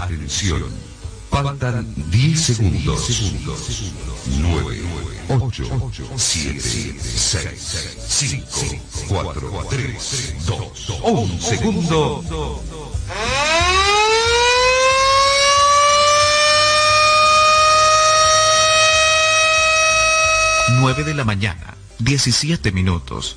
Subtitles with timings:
[0.00, 0.64] Atención.
[1.30, 3.10] Faltan 10 segundos.
[4.38, 4.82] 9,
[5.28, 5.64] 8,
[6.16, 8.48] 7, 6, 5,
[9.08, 12.22] 4, 3, 2, 1 segundo.
[20.78, 23.36] Nueve de la mañana, 17 minutos.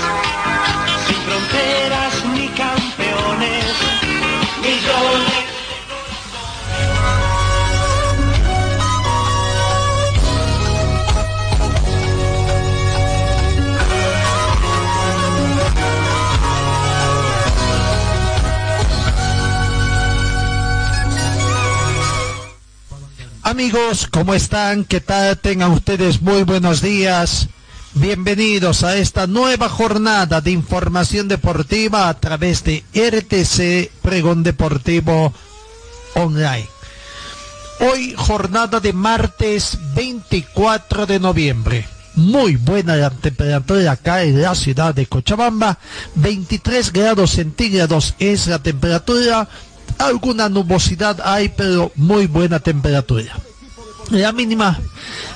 [23.51, 24.85] Amigos, ¿cómo están?
[24.85, 25.37] ¿Qué tal?
[25.37, 27.49] Tengan ustedes muy buenos días.
[27.95, 35.33] Bienvenidos a esta nueva jornada de información deportiva a través de RTC Pregón Deportivo
[36.15, 36.65] Online.
[37.81, 41.85] Hoy jornada de martes 24 de noviembre.
[42.15, 45.77] Muy buena la temperatura acá en la ciudad de Cochabamba.
[46.15, 49.49] 23 grados centígrados es la temperatura
[49.97, 53.35] alguna nubosidad hay, pero muy buena temperatura.
[54.11, 54.77] La mínima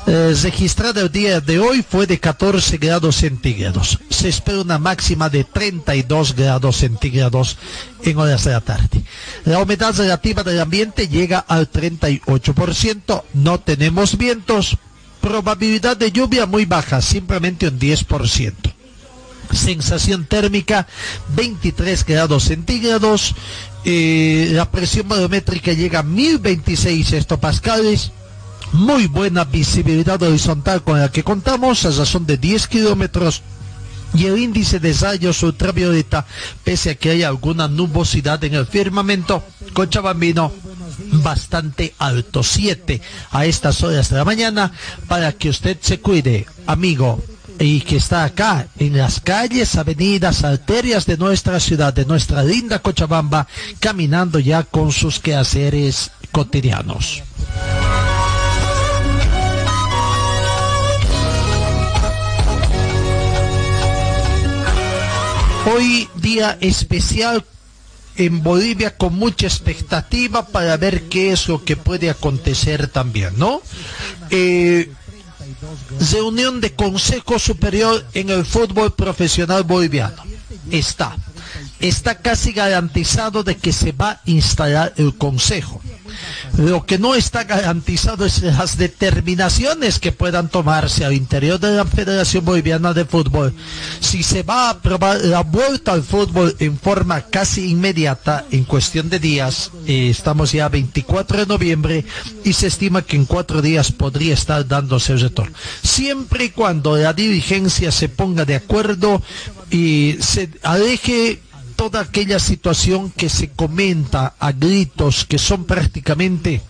[0.06, 4.00] eh, registrada el día de hoy fue de 14 grados centígrados.
[4.09, 7.58] Se espera una máxima de 32 grados centígrados
[8.03, 9.03] en horas de la tarde.
[9.45, 13.23] La humedad relativa del ambiente llega al 38%.
[13.34, 14.78] No tenemos vientos.
[15.22, 18.53] Probabilidad de lluvia muy baja, simplemente un 10%
[19.52, 20.88] sensación térmica
[21.36, 23.36] 23 grados centígrados,
[23.86, 28.12] eh, la presión barométrica llega a 1026 hectopascales,
[28.73, 33.44] muy buena visibilidad horizontal con la que contamos, a razón de 10 kilómetros.
[34.16, 36.25] Y el índice de rayos ultravioleta,
[36.63, 39.44] pese a que hay alguna nubosidad en el firmamento,
[39.74, 40.51] Cochabambino
[41.22, 43.01] bastante alto, 7
[43.31, 44.72] a estas horas de la mañana,
[45.07, 47.22] para que usted se cuide, amigo,
[47.60, 52.80] y que está acá en las calles, avenidas, arterias de nuestra ciudad, de nuestra linda
[52.80, 53.48] Cochabamba,
[53.80, 57.24] caminando ya con sus quehaceres cotidianos.
[65.74, 67.44] Hoy día especial
[68.18, 73.62] en Bolivia con mucha expectativa para ver qué es lo que puede acontecer también, ¿no?
[74.30, 74.92] Eh,
[76.12, 80.24] reunión de Consejo Superior en el fútbol profesional boliviano.
[80.72, 81.16] Está.
[81.80, 85.81] Está casi garantizado de que se va a instalar el Consejo.
[86.57, 91.85] Lo que no está garantizado es las determinaciones que puedan tomarse al interior de la
[91.85, 93.53] Federación Boliviana de Fútbol.
[94.00, 99.09] Si se va a aprobar la vuelta al fútbol en forma casi inmediata, en cuestión
[99.09, 102.06] de días, eh, estamos ya 24 de noviembre
[102.44, 105.56] y se estima que en cuatro días podría estar dándose el retorno.
[105.84, 109.22] Siempre y cuando la dirigencia se ponga de acuerdo
[109.69, 111.41] y se aleje
[111.75, 116.62] toda aquella situación que se comenta a gritos, que son prácticamente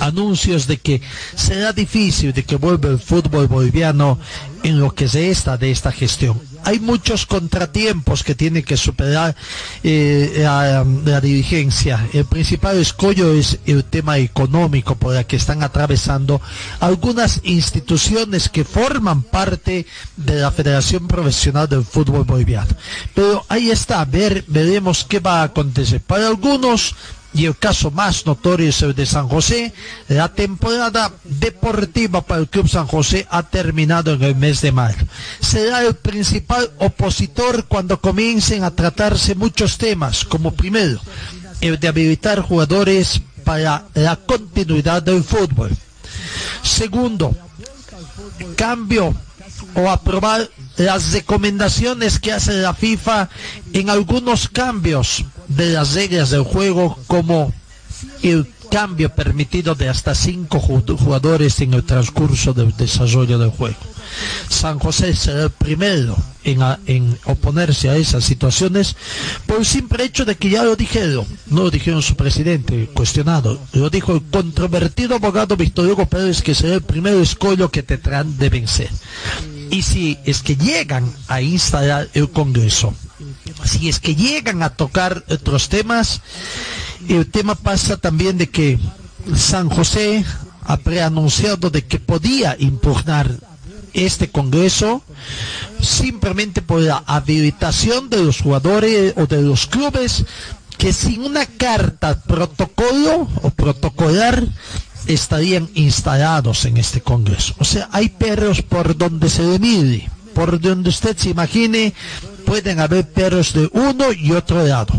[0.00, 1.02] anuncios de que
[1.34, 4.18] será difícil de que vuelva el fútbol boliviano
[4.62, 6.40] en lo que se está de esta gestión.
[6.64, 9.34] Hay muchos contratiempos que tiene que superar
[9.82, 12.08] eh, la, dirigencia.
[12.12, 16.40] El principal escollo es el tema económico por el que están atravesando
[16.80, 19.86] algunas instituciones que forman parte
[20.16, 22.70] de la Federación Profesional del Fútbol Boliviano.
[23.14, 26.00] Pero ahí está, ver, veremos qué va a acontecer.
[26.00, 26.94] Para algunos
[27.34, 29.72] y el caso más notorio es el de San José.
[30.08, 35.06] La temporada deportiva para el Club San José ha terminado en el mes de mayo.
[35.40, 41.00] Será el principal opositor cuando comiencen a tratarse muchos temas, como primero,
[41.60, 45.70] el de habilitar jugadores para la continuidad del fútbol.
[46.62, 47.34] Segundo,
[48.56, 49.14] cambio
[49.74, 53.28] o aprobar las recomendaciones que hace la FIFA
[53.72, 57.52] en algunos cambios de las reglas del juego como
[58.22, 63.76] el cambio permitido de hasta cinco jugadores en el transcurso del desarrollo del juego.
[64.48, 68.96] San José será el primero en, oponerse a esas situaciones
[69.46, 73.60] por el simple hecho de que ya lo dijeron, no lo dijeron su presidente, cuestionado,
[73.72, 78.38] lo dijo el controvertido abogado Víctor Hugo Pérez que será el primer escollo que tendrán
[78.38, 78.90] de vencer.
[79.70, 82.94] Y si es que llegan a instalar el Congreso,
[83.64, 86.20] si es que llegan a tocar otros temas,
[87.08, 88.78] el tema pasa también de que
[89.36, 90.24] San José
[90.62, 93.30] ha preanunciado de que podía impugnar
[93.94, 95.02] este Congreso
[95.80, 100.24] simplemente por la habilitación de los jugadores o de los clubes
[100.76, 104.46] que sin una carta protocolo o protocolar
[105.06, 107.54] estarían instalados en este Congreso.
[107.58, 111.92] O sea, hay perros por donde se le por donde usted se imagine,
[112.48, 114.94] pueden haber perros de uno y otro lado.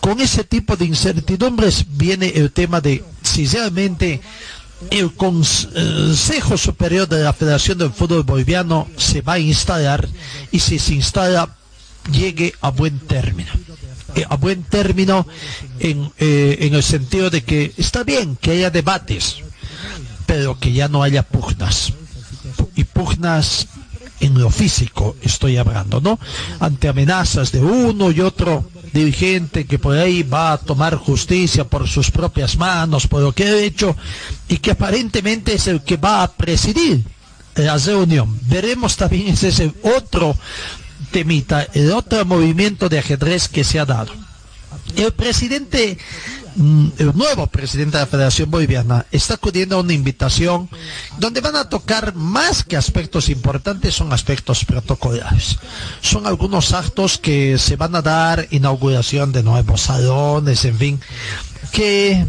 [0.00, 4.20] Con ese tipo de incertidumbres viene el tema de si realmente
[4.90, 10.08] el Consejo Superior de la Federación del Fútbol Boliviano se va a instalar
[10.50, 11.48] y si se instala
[12.10, 13.52] llegue a buen término.
[14.16, 15.24] Eh, a buen término
[15.78, 19.36] en, eh, en el sentido de que está bien que haya debates,
[20.26, 21.92] pero que ya no haya pugnas.
[22.74, 23.68] Y pugnas
[24.20, 26.18] en lo físico estoy hablando, ¿no?
[26.60, 31.88] Ante amenazas de uno y otro dirigente que por ahí va a tomar justicia por
[31.88, 33.96] sus propias manos, por lo que ha hecho,
[34.48, 37.04] y que aparentemente es el que va a presidir
[37.54, 38.38] la reunión.
[38.42, 40.36] Veremos también ese es el otro
[41.10, 44.12] temita, el otro movimiento de ajedrez que se ha dado.
[44.96, 45.98] El presidente
[46.58, 50.68] el nuevo presidente de la Federación Boliviana está acudiendo a una invitación
[51.18, 55.58] donde van a tocar más que aspectos importantes, son aspectos protocolarios.
[56.00, 61.00] Son algunos actos que se van a dar, inauguración de nuevos salones, en fin,
[61.70, 62.26] que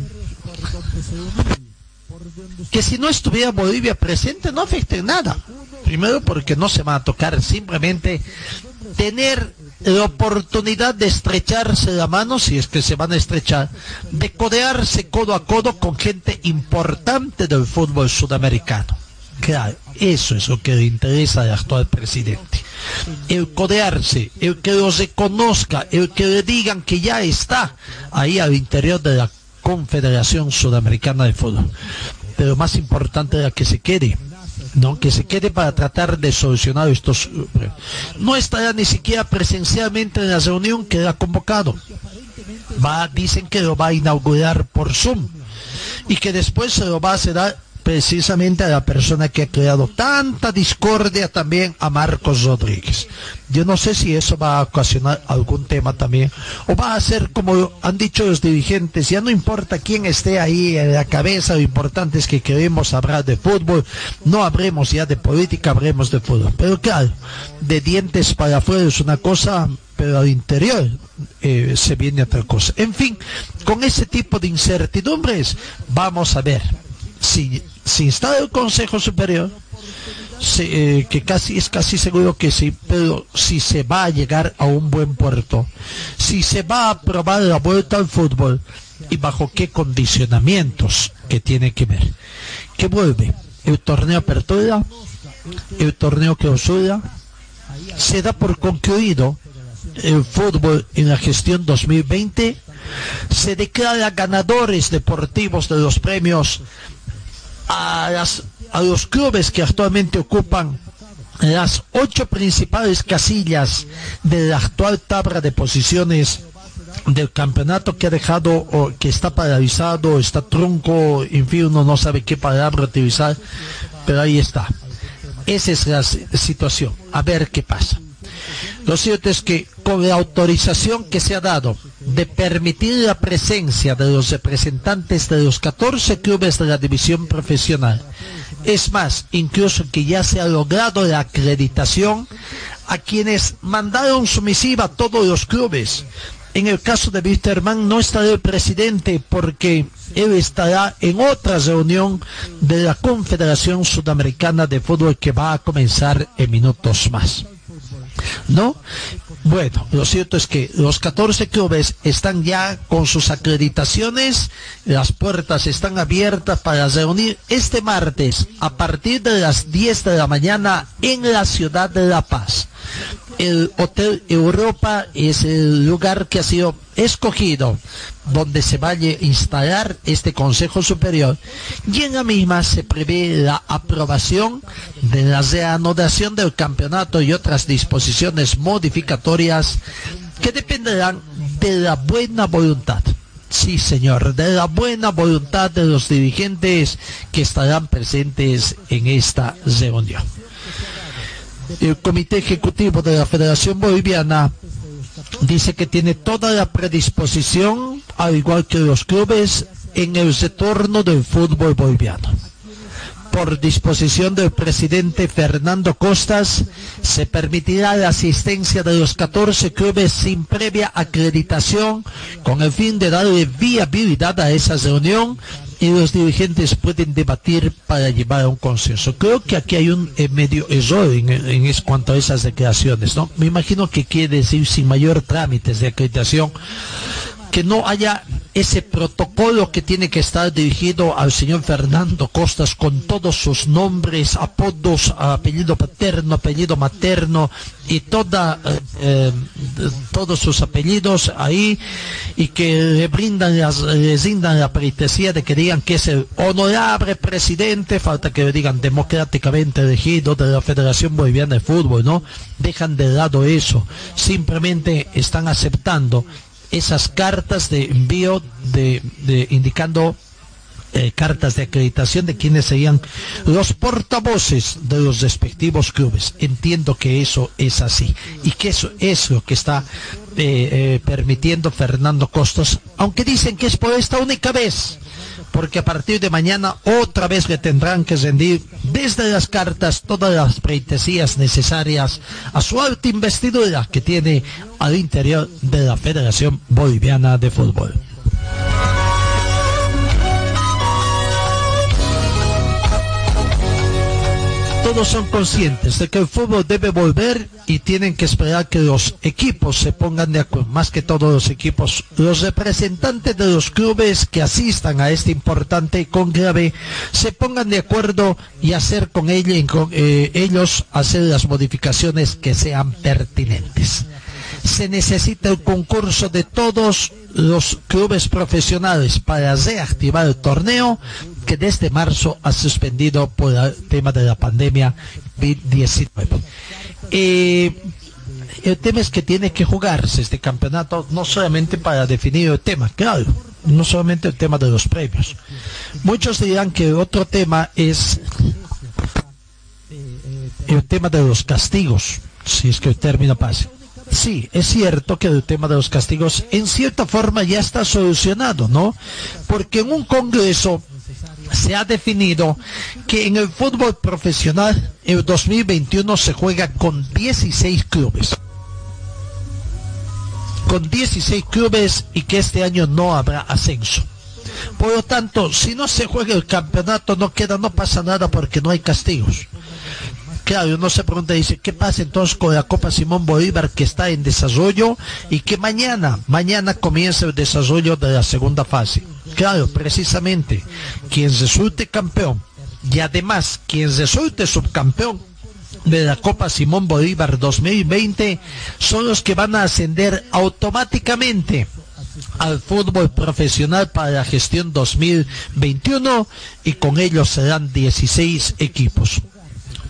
[2.70, 5.38] que si no estuviera Bolivia presente no afecte nada.
[5.84, 8.22] Primero porque no se va a tocar, simplemente
[8.96, 13.70] tener la oportunidad de estrecharse la mano, si es que se van a estrechar,
[14.12, 18.98] de codearse codo a codo con gente importante del fútbol sudamericano.
[19.40, 22.60] Claro, eso es lo que le interesa al actual presidente.
[23.30, 27.76] El codearse, el que los reconozca, el que le digan que ya está
[28.12, 31.72] ahí al interior de la Confederación Sudamericana de Fútbol.
[32.36, 34.18] Pero más importante es que se quede
[34.76, 35.00] ¿no?
[35.00, 37.30] que se quede para tratar de solucionar estos.
[38.18, 41.76] No estará ni siquiera presencialmente en la reunión que ha convocado.
[42.84, 45.28] Va, dicen que lo va a inaugurar por Zoom
[46.08, 47.38] y que después se lo va a hacer
[47.90, 53.08] precisamente a la persona que ha creado tanta discordia también a Marcos Rodríguez.
[53.50, 56.32] Yo no sé si eso va a ocasionar algún tema también,
[56.68, 60.78] o va a ser como han dicho los dirigentes, ya no importa quién esté ahí
[60.78, 63.84] en la cabeza, lo importante es que queremos hablar de fútbol,
[64.24, 66.54] no habremos ya de política, habremos de fútbol.
[66.58, 67.12] Pero claro,
[67.60, 70.88] de dientes para afuera es una cosa, pero al interior
[71.42, 72.72] eh, se viene otra cosa.
[72.76, 73.18] En fin,
[73.66, 75.58] con ese tipo de incertidumbres,
[75.88, 76.62] vamos a ver
[77.20, 79.50] si si está el Consejo Superior,
[80.60, 84.66] eh, que casi es casi seguro que sí, pero si se va a llegar a
[84.66, 85.68] un buen puerto,
[86.18, 88.62] si se va a aprobar la vuelta al fútbol
[89.10, 92.14] y bajo qué condicionamientos que tiene que ver.
[92.78, 93.34] ¿Qué vuelve?
[93.66, 94.86] El torneo apertura,
[95.80, 97.02] el torneo clausura,
[97.98, 99.38] se da por concluido
[100.04, 102.56] el fútbol en la gestión 2020,
[103.30, 106.62] se declara ganadores deportivos de los premios
[107.70, 108.44] a, las,
[108.74, 110.78] a los clubes que actualmente ocupan
[111.40, 113.88] las ocho principales casillas
[114.24, 116.42] de la actual tabla de posiciones
[117.06, 121.96] del campeonato que ha dejado o que está paralizado, está trunco, en fin, uno no
[121.96, 123.38] sabe qué palabra utilizar,
[124.06, 124.68] pero ahí está.
[125.46, 126.94] Esa es la situación.
[127.12, 128.00] A ver qué pasa.
[128.86, 133.96] Lo cierto es que con la autorización que se ha dado de permitir la presencia
[133.96, 138.02] de los representantes de los 14 clubes de la división profesional,
[138.64, 142.28] es más, incluso que ya se ha logrado la acreditación
[142.88, 146.06] a quienes mandaron su misiva a todos los clubes.
[146.54, 149.86] En el caso de Wisterman no estará el presidente porque
[150.16, 152.20] él estará en otra reunión
[152.60, 157.46] de la Confederación Sudamericana de Fútbol que va a comenzar en minutos más.
[158.48, 158.76] ¿No?
[159.44, 164.52] Bueno, lo cierto es que los 14 clubes están ya con sus acreditaciones,
[164.86, 170.28] las puertas están abiertas para reunir este martes a partir de las 10 de la
[170.28, 172.68] mañana en la ciudad de La Paz.
[173.38, 177.78] el Hotel Europa es el lugar que ha sido escogido
[178.34, 181.38] donde se vaya a instalar este Consejo Superior
[181.92, 184.62] y en la misma se prevé la aprobación
[185.02, 189.80] de la reanudación del campeonato y otras disposiciones modificatorias
[190.42, 191.22] que dependerán
[191.60, 193.04] de la buena voluntad.
[193.50, 197.00] Sí, señor, de la buena voluntad de los dirigentes
[197.32, 200.22] que estarán presentes en esta reunión
[201.82, 204.52] el Comité Ejecutivo de la Federación Boliviana
[205.42, 211.24] dice que tiene toda la predisposición, al igual que los clubes, en el retorno del
[211.24, 212.30] fútbol boliviano.
[213.32, 216.66] Por disposición del presidente Fernando Costas,
[217.02, 222.04] se permitirá la asistencia de los 14 clubes sin previa acreditación
[222.44, 225.38] con el fin de darle viabilidad a esa reunión
[225.80, 229.16] y los dirigentes pueden debatir para llevar a un consenso.
[229.16, 233.30] Creo que aquí hay un eh, medio error en, cuanto a esas declaraciones, ¿no?
[233.38, 236.52] Me imagino que quiere decir sin mayor trámites de acreditación
[237.52, 243.02] que no haya ese protocolo que tiene que estar dirigido al señor Fernando Costas con
[243.02, 247.50] todos sus nombres, apodos, apellido paterno, apellido materno
[247.88, 249.32] y toda, eh, eh,
[250.12, 251.80] todos sus apellidos ahí
[252.36, 256.28] y que le brindan, las, le brindan la pleitesía de que digan que es el
[256.36, 262.24] honorable presidente, falta que le digan democráticamente elegido de la Federación Boliviana de Fútbol, ¿no?
[262.58, 266.26] Dejan de lado eso, simplemente están aceptando
[266.72, 269.02] esas cartas de envío de,
[269.50, 270.16] indicando
[270.94, 273.00] eh, cartas de acreditación de quienes serían
[273.46, 276.34] los portavoces de los respectivos clubes.
[276.40, 279.84] Entiendo que eso es así y que eso es lo que está
[280.36, 285.00] eh, eh, permitiendo Fernando Costos, aunque dicen que es por esta única vez,
[285.52, 290.34] porque a partir de mañana otra vez le tendrán que rendir desde las cartas todas
[290.34, 292.22] las pleitesías necesarias
[292.54, 294.44] a su alta investidura que tiene
[294.80, 297.94] al interior de la Federación Boliviana de Fútbol.
[304.94, 309.14] Todos son conscientes de que el fútbol debe volver y tienen que esperar que los
[309.22, 314.26] equipos se pongan de acuerdo, más que todos los equipos, los representantes de los clubes
[314.26, 316.74] que asistan a este importante conclave
[317.12, 319.54] se pongan de acuerdo y hacer con, ella,
[319.92, 324.08] eh, ellos hacer las modificaciones que sean pertinentes.
[324.64, 331.00] Se necesita el concurso de todos los clubes profesionales para reactivar el torneo
[331.50, 334.94] que desde marzo ha suspendido por el tema de la pandemia
[335.40, 336.28] COVID-19.
[337.10, 337.74] Eh,
[338.62, 342.88] el tema es que tiene que jugarse este campeonato no solamente para definir el tema,
[342.90, 343.26] claro,
[343.66, 345.38] no solamente el tema de los premios.
[346.04, 348.20] Muchos dirán que otro tema es
[350.68, 353.70] el tema de los castigos, si es que el término pase.
[354.12, 358.68] Sí, es cierto que el tema de los castigos en cierta forma ya está solucionado,
[358.68, 358.96] ¿no?
[359.48, 360.84] Porque en un congreso
[361.52, 362.58] se ha definido
[363.08, 368.36] que en el fútbol profesional el 2021 se juega con 16 clubes.
[370.68, 374.04] Con 16 clubes y que este año no habrá ascenso.
[374.78, 378.62] Por lo tanto, si no se juega el campeonato, no queda, no pasa nada porque
[378.62, 379.48] no hay castigos.
[380.50, 384.10] Claro, uno se pregunta, dice, ¿qué pasa entonces con la Copa Simón Bolívar que está
[384.10, 384.98] en desarrollo
[385.30, 389.04] y que mañana, mañana comienza el desarrollo de la segunda fase?
[389.36, 390.64] Claro, precisamente,
[391.12, 392.42] quien resulte campeón
[392.92, 395.22] y además quien resulte subcampeón
[395.86, 398.40] de la Copa Simón Bolívar 2020
[398.80, 401.68] son los que van a ascender automáticamente
[402.40, 406.28] al fútbol profesional para la gestión 2021
[406.64, 409.22] y con ellos serán 16 equipos.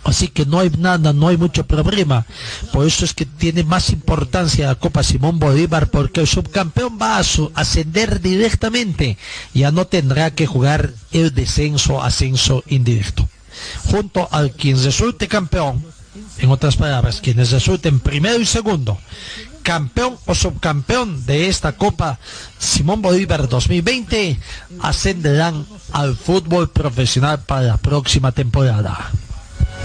[0.04, 2.26] Así que no hay nada, no hay mucho problema.
[2.72, 7.18] Por eso es que tiene más importancia la Copa Simón Bolívar, porque el subcampeón va
[7.18, 7.24] a
[7.56, 9.18] ascender directamente.
[9.54, 13.28] Ya no tendrá que jugar el descenso, ascenso indirecto.
[13.86, 15.84] Junto al quien resulte campeón,
[16.38, 18.98] en otras palabras, quienes resulten primero y segundo,
[19.64, 22.20] campeón o subcampeón de esta Copa
[22.58, 24.40] Simón Bolívar 2020,
[24.82, 29.12] ascenderán al fútbol profesional para la próxima temporada.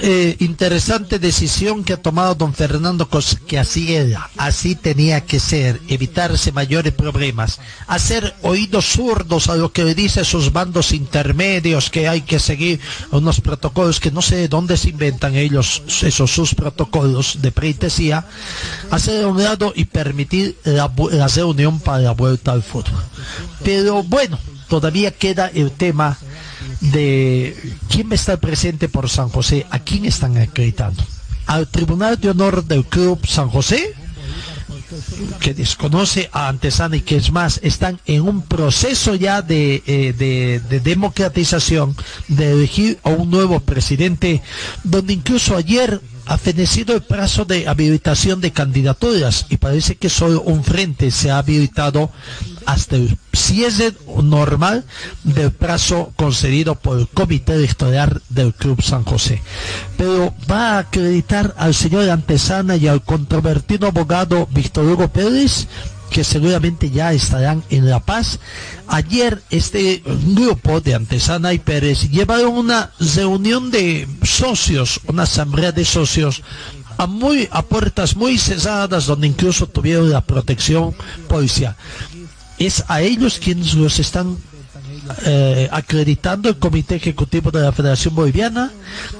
[0.00, 3.08] eh, interesante decisión que ha tomado don Fernando
[3.46, 9.72] que así era, así tenía que ser, evitarse mayores problemas, hacer oídos zurdos a lo
[9.72, 14.36] que le dice sus bandos intermedios, que hay que seguir unos protocolos que no sé
[14.36, 18.26] de dónde se inventan ellos, esos sus protocolos de pleitesía,
[18.90, 23.02] hacer un lado y permitir la, la reunión para la vuelta al fútbol.
[23.62, 24.38] Pero bueno,
[24.68, 26.18] todavía queda el tema
[26.82, 27.56] de
[27.88, 31.02] quién va a estar presente por San José, a quién están acreditando.
[31.46, 33.94] Al Tribunal de Honor del Club San José,
[35.40, 40.12] que desconoce a Antesana y que es más, están en un proceso ya de, eh,
[40.12, 41.96] de, de, democratización,
[42.28, 44.42] de elegir a un nuevo presidente,
[44.84, 50.40] donde incluso ayer ha fenecido el plazo de habilitación de candidaturas y parece que solo
[50.42, 52.10] un frente se ha habilitado
[52.66, 54.84] hasta el cierre normal
[55.24, 59.42] del plazo concedido por el comité electoral del Club San José.
[59.96, 65.66] Pero va a acreditar al señor Antesana y al controvertido abogado Víctor Hugo Pérez
[66.12, 68.38] que seguramente ya estarán en La Paz.
[68.86, 75.84] Ayer este grupo de Antesana y Pérez llevaron una reunión de socios, una asamblea de
[75.84, 76.42] socios
[76.98, 80.94] a muy a puertas muy cesadas donde incluso tuvieron la protección
[81.28, 81.74] policial.
[82.58, 84.36] Es a ellos quienes los están
[85.24, 88.72] eh, acreditando el Comité Ejecutivo de la Federación Boliviana.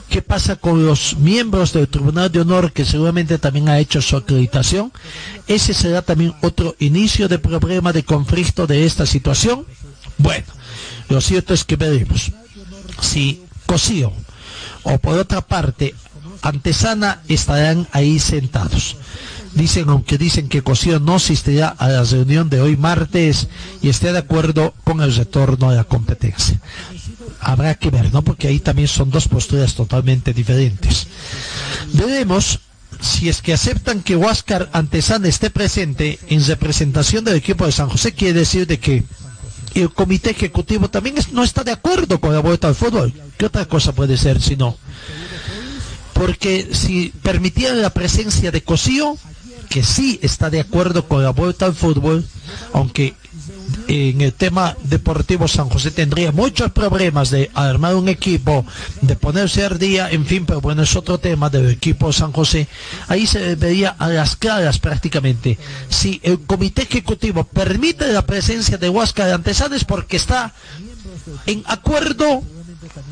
[0.09, 4.17] ¿Qué pasa con los miembros del Tribunal de Honor que seguramente también ha hecho su
[4.17, 4.93] acreditación?
[5.47, 9.67] Ese será también otro inicio de problema de conflicto de esta situación.
[10.19, 10.47] Bueno,
[11.09, 12.33] lo cierto es que veremos
[13.01, 14.13] si Cosío
[14.83, 15.95] o por otra parte
[16.43, 18.97] Antesana estarán ahí sentados.
[19.55, 23.49] Dicen, aunque dicen que Cosío no asistirá a la reunión de hoy martes
[23.83, 26.59] y esté de acuerdo con el retorno a la competencia.
[27.41, 28.23] Habrá que ver, ¿no?
[28.23, 31.07] Porque ahí también son dos posturas totalmente diferentes.
[31.93, 32.61] Veremos
[33.01, 37.89] si es que aceptan que Huáscar Antesana esté presente en representación del equipo de San
[37.89, 39.05] José, quiere decir de que
[39.75, 43.13] el comité ejecutivo también no está de acuerdo con la vuelta al fútbol.
[43.37, 44.77] ¿Qué otra cosa puede ser si no?
[46.13, 49.17] Porque si permitieran la presencia de Cosío,
[49.73, 52.27] que sí está de acuerdo con la vuelta al fútbol,
[52.75, 53.15] aunque
[53.89, 58.67] en el tema deportivo San José tendría muchos problemas de armar un equipo,
[59.01, 62.69] de ponerse al día, en fin, pero bueno, es otro tema del equipo San José.
[63.09, 65.59] Ahí se vería a las claras prácticamente.
[65.89, 70.53] Si el comité ejecutivo permite la presencia de Huasca de Antesanes porque está
[71.47, 72.43] en acuerdo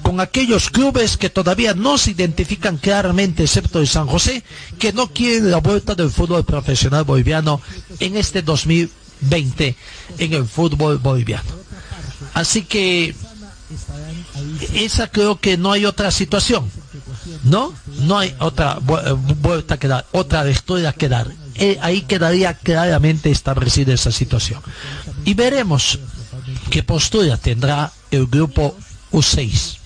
[0.03, 4.43] con aquellos clubes que todavía no se identifican claramente, excepto de San José,
[4.79, 7.61] que no quieren la vuelta del fútbol profesional boliviano
[7.99, 9.77] en este 2020
[10.19, 11.49] en el fútbol boliviano.
[12.35, 13.15] Así que
[14.75, 16.71] esa creo que no hay otra situación,
[17.45, 17.73] ¿no?
[18.03, 21.31] No hay otra vuelta que dar, otra lectura que dar.
[21.55, 24.61] Eh, ahí quedaría claramente establecida esa situación.
[25.25, 25.99] Y veremos
[26.71, 28.77] qué postura tendrá el grupo
[29.13, 29.79] U6.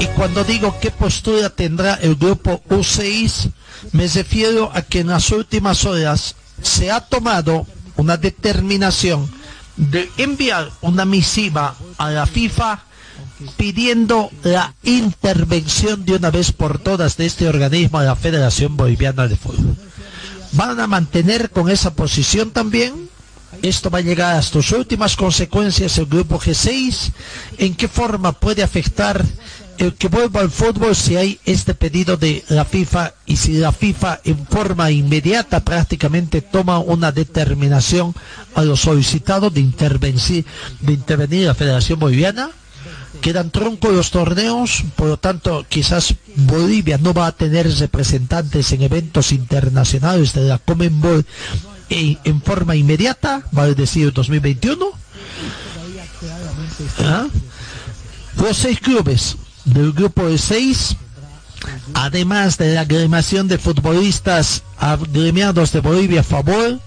[0.00, 3.50] Y cuando digo qué postura tendrá el grupo U6,
[3.92, 9.30] me refiero a que en las últimas horas se ha tomado una determinación
[9.76, 12.84] de enviar una misiva a la FIFA
[13.56, 19.26] pidiendo la intervención de una vez por todas de este organismo de la Federación Boliviana
[19.26, 19.76] de Fútbol.
[20.52, 23.08] ¿Van a mantener con esa posición también?
[23.62, 27.10] Esto va a llegar a sus últimas consecuencias el grupo G6.
[27.58, 29.24] ¿En qué forma puede afectar
[29.78, 33.72] el que vuelva al fútbol si hay este pedido de la FIFA y si la
[33.72, 38.14] FIFA en forma inmediata prácticamente toma una determinación
[38.54, 42.50] a los solicitados de de intervenir la Federación Boliviana?
[43.20, 48.82] Quedan troncos los torneos, por lo tanto quizás Bolivia no va a tener representantes en
[48.82, 51.24] eventos internacionales de la Comenbol
[51.90, 54.86] en, en forma inmediata, vale decir 2021.
[57.00, 57.26] ¿Ah?
[58.36, 60.96] Los seis clubes del grupo de seis,
[61.94, 66.80] además de la agremiación de futbolistas agremiados de Bolivia a favor,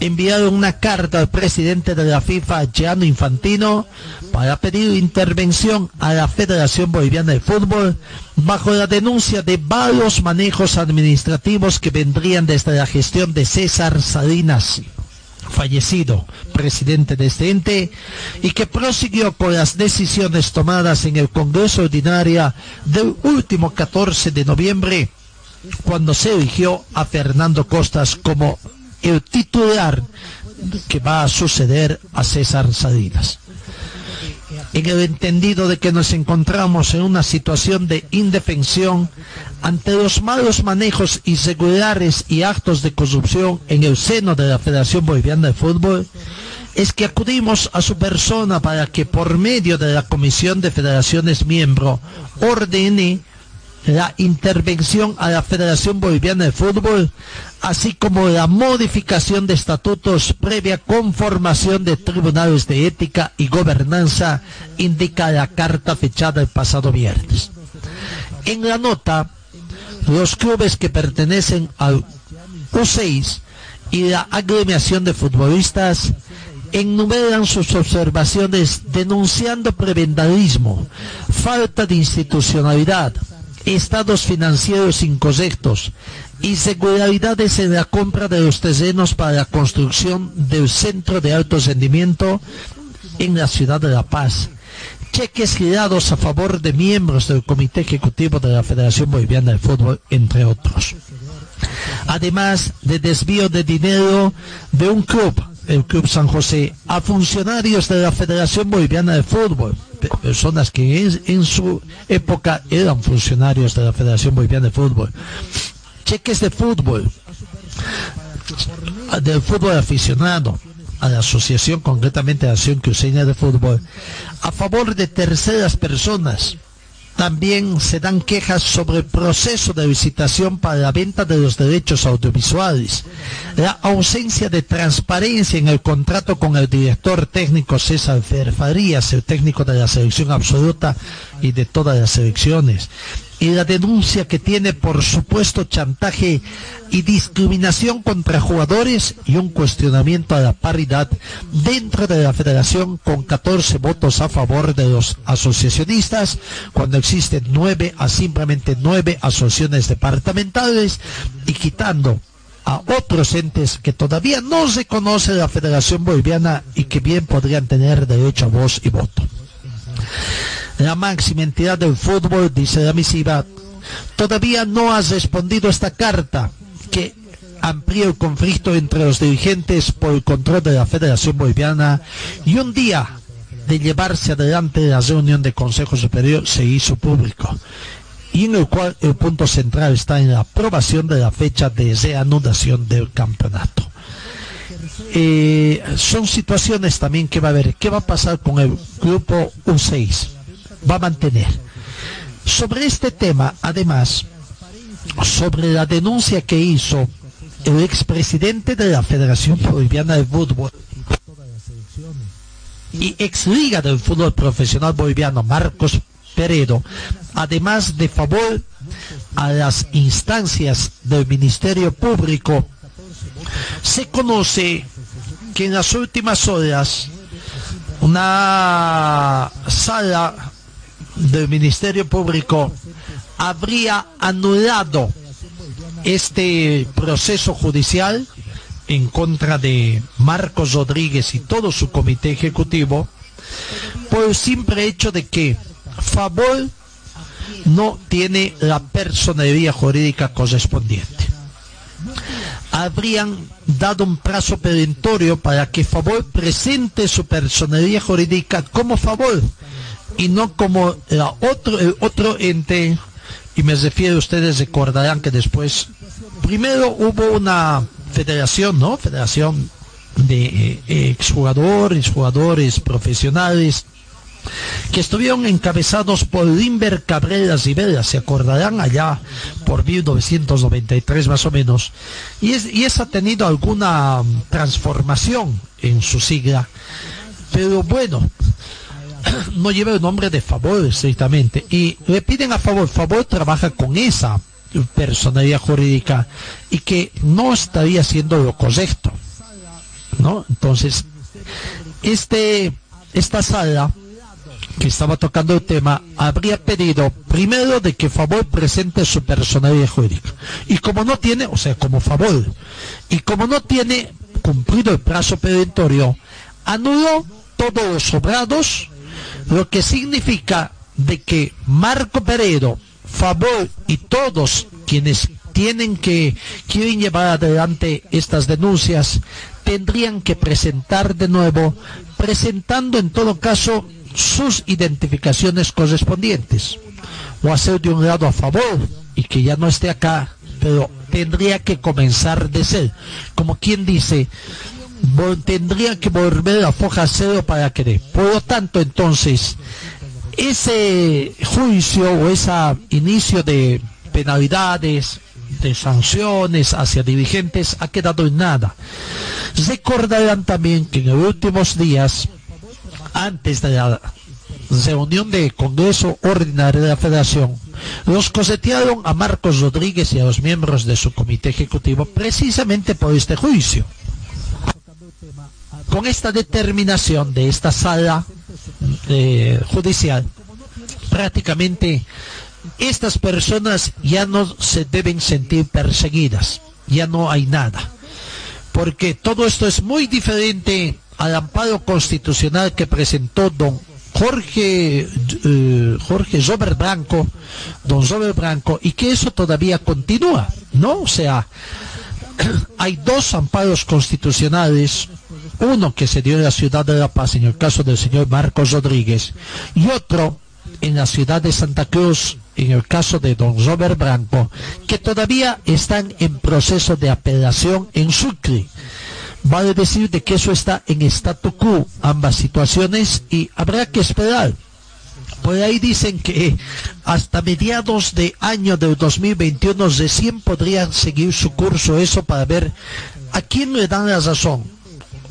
[0.00, 3.86] enviaron una carta al presidente de la FIFA, Gianni Infantino,
[4.32, 7.96] para pedir intervención a la Federación Boliviana de Fútbol
[8.36, 14.80] bajo la denuncia de varios manejos administrativos que vendrían desde la gestión de César Salinas
[15.50, 17.90] fallecido presidente de este ente
[18.40, 24.44] y que prosiguió con las decisiones tomadas en el Congreso Ordinaria del último 14 de
[24.44, 25.08] noviembre
[25.82, 28.58] cuando se eligió a Fernando Costas como
[29.02, 30.02] el titular
[30.88, 33.38] que va a suceder a César Salinas.
[34.72, 39.08] en el entendido de que nos encontramos en una situación de indefensión
[39.62, 45.06] ante los malos manejos irregulares y actos de corrupción en el seno de la Federación
[45.06, 46.06] Boliviana de Fútbol,
[46.74, 51.46] es que acudimos a su persona para que por medio de la Comisión de Federaciones
[51.46, 52.00] Miembro
[52.40, 53.20] ordene
[53.86, 57.10] la intervención a la Federación Boliviana de Fútbol,
[57.62, 64.42] así como la modificación de estatutos previa conformación de tribunales de ética y gobernanza,
[64.76, 67.50] indica la carta fechada el pasado viernes.
[68.44, 69.30] En la nota,
[70.08, 72.04] los clubes que pertenecen al
[72.72, 73.40] U6
[73.90, 76.12] y la agremiación de futbolistas
[76.72, 80.86] enumeran sus observaciones denunciando prebendalismo,
[81.28, 83.12] falta de institucionalidad,
[83.64, 85.92] estados financieros incorrectos,
[86.40, 92.40] irregularidades en la compra de los terrenos para la construcción del centro de alto rendimiento
[93.18, 94.50] en la ciudad de La Paz,
[95.12, 100.00] cheques girados a favor de miembros del Comité Ejecutivo de la Federación Boliviana de Fútbol,
[100.10, 100.94] entre otros.
[102.06, 104.32] Además de desvío de dinero
[104.72, 105.34] de un club,
[105.70, 109.76] el Club San José, a funcionarios de la Federación Boliviana de Fútbol,
[110.20, 115.12] personas que en, su época eran funcionarios de la Federación Boliviana de Fútbol.
[116.04, 117.08] Cheques de fútbol,
[119.22, 120.58] del fútbol aficionado,
[120.98, 123.80] a la asociación, concretamente a la Asociación Cruceña de Fútbol,
[124.42, 126.56] a favor de terceras personas.
[127.20, 132.06] También se dan quejas sobre el proceso de licitación para la venta de los derechos
[132.06, 133.04] audiovisuales,
[133.56, 139.66] la ausencia de transparencia en el contrato con el director técnico César Farías, el técnico
[139.66, 140.96] de la selección absoluta
[141.42, 142.88] y de todas las selecciones,
[143.40, 146.42] y la denuncia que tiene por supuesto chantaje
[146.90, 151.08] y discriminación contra jugadores y un cuestionamiento a la paridad
[151.50, 156.38] dentro de la federación con 14 votos a favor de los asociacionistas
[156.74, 161.00] cuando existen nueve a simplemente nueve asociaciones departamentales
[161.46, 162.20] y quitando
[162.66, 167.66] a otros entes que todavía no se conoce la Federación Boliviana y que bien podrían
[167.66, 169.22] tener derecho a voz y voto
[170.78, 173.44] la máxima entidad del fútbol, dice la misiva,
[174.16, 176.50] todavía no has respondido esta carta
[176.90, 177.14] que
[177.60, 182.00] amplía el conflicto entre los dirigentes por el control de la Federación Boliviana
[182.44, 183.08] y un día
[183.68, 187.56] de llevarse adelante la reunión de Consejo Superior se hizo público
[188.32, 191.94] y en el cual el punto central está en la aprobación de la fecha de
[191.94, 193.89] reanudación del campeonato.
[195.14, 197.74] Eh, son situaciones también que va a haber.
[197.76, 200.40] ¿Qué va a pasar con el grupo U6?
[200.88, 201.46] va a mantener.
[202.44, 204.24] Sobre este tema, además,
[205.22, 207.08] sobre la denuncia que hizo
[207.64, 210.70] el expresidente de la Federación Boliviana de Fútbol
[212.92, 216.00] y ex liga del fútbol profesional boliviano, Marcos
[216.34, 216.82] Peredo,
[217.34, 218.62] además de favor
[219.36, 222.66] a las instancias del Ministerio Público,
[223.82, 224.84] se conoce
[225.54, 227.08] que en las últimas horas
[228.00, 230.34] una sala
[231.16, 232.72] del Ministerio Público
[233.38, 235.12] habría anulado
[236.04, 238.26] este proceso judicial
[238.88, 243.06] en contra de Marcos Rodríguez y todo su comité ejecutivo
[244.10, 245.56] por el simple hecho de que
[246.00, 246.68] Favor
[247.66, 251.26] no tiene la personería jurídica correspondiente.
[252.84, 259.42] Habrían dado un plazo perentorio para que Favor presente su personería jurídica como Favor
[260.16, 262.98] y no como la otro, el otro ente,
[263.56, 265.88] y me refiero, ustedes recordarán que después,
[266.42, 268.96] primero hubo una federación, ¿no?
[268.96, 269.70] Federación
[270.16, 273.86] de eh, exjugadores, jugadores profesionales,
[274.92, 279.20] que estuvieron encabezados por Limber Cabrera Rivera, se acordarán allá
[279.64, 281.92] por 1993 más o menos,
[282.40, 286.68] y, es, y esa ha tenido alguna transformación en su sigla,
[287.52, 288.28] pero bueno,
[289.56, 291.66] no lleva el nombre de favor estrictamente.
[291.70, 294.40] Y le piden a favor, favor trabaja con esa
[294.94, 296.26] personalidad jurídica
[296.70, 299.12] y que no estaría haciendo lo correcto,
[300.18, 300.44] ¿no?
[300.48, 301.04] Entonces,
[302.02, 302.72] este,
[303.12, 303.92] esta sala
[304.80, 310.32] que estaba tocando el tema habría pedido primero de que favor presente su personalidad jurídica
[310.68, 312.46] y como no tiene, o sea, como favor
[313.10, 316.16] y como no tiene cumplido el plazo perentorio,
[316.64, 318.88] anuló todos los sobrados
[319.50, 326.34] lo que significa de que Marco Peredo, Favor y todos quienes tienen que
[326.68, 329.20] quieren llevar adelante estas denuncias
[329.64, 331.74] tendrían que presentar de nuevo
[332.20, 336.78] presentando en todo caso sus identificaciones correspondientes.
[337.42, 338.78] O hacer de un lado a favor
[339.14, 342.92] y que ya no esté acá, pero tendría que comenzar de ser.
[343.34, 344.28] Como quien dice,
[345.46, 348.00] tendría que volver a foja cero para que dé.
[348.12, 349.56] Por lo tanto, entonces,
[350.36, 352.52] ese juicio o ese
[352.90, 353.80] inicio de
[354.12, 355.20] penalidades,
[355.62, 358.74] de sanciones hacia dirigentes ha quedado en nada.
[359.66, 362.28] Recordarán también que en los últimos días,
[363.12, 364.00] antes de la
[364.86, 367.56] reunión de Congreso Ordinario de la Federación,
[368.06, 373.14] los cosetearon a Marcos Rodríguez y a los miembros de su comité ejecutivo precisamente por
[373.14, 373.84] este juicio.
[375.90, 378.24] Con esta determinación de esta sala
[379.08, 380.24] eh, judicial,
[381.10, 382.04] prácticamente
[382.78, 387.90] estas personas ya no se deben sentir perseguidas, ya no hay nada,
[388.72, 393.78] porque todo esto es muy diferente al amparo constitucional que presentó don
[394.12, 395.08] Jorge
[395.44, 397.26] eh, Jorge Robert Branco,
[397.84, 401.02] don Robert Branco, y que eso todavía continúa, ¿no?
[401.02, 401.46] O sea,
[402.78, 405.08] hay dos amparos constitucionales,
[405.58, 408.28] uno que se dio en la ciudad de La Paz, en el caso del señor
[408.28, 409.32] Marcos Rodríguez,
[409.74, 410.38] y otro
[410.80, 414.50] en la ciudad de Santa Cruz, en el caso de don Robert Branco,
[414.86, 418.66] que todavía están en proceso de apelación en Sucre.
[419.42, 424.52] Vale decir de que eso está en statu quo, ambas situaciones, y habrá que esperar.
[425.42, 426.56] Por ahí dicen que
[427.04, 432.72] hasta mediados de año del 2021 recién podrían seguir su curso eso para ver
[433.32, 434.64] a quién le dan la razón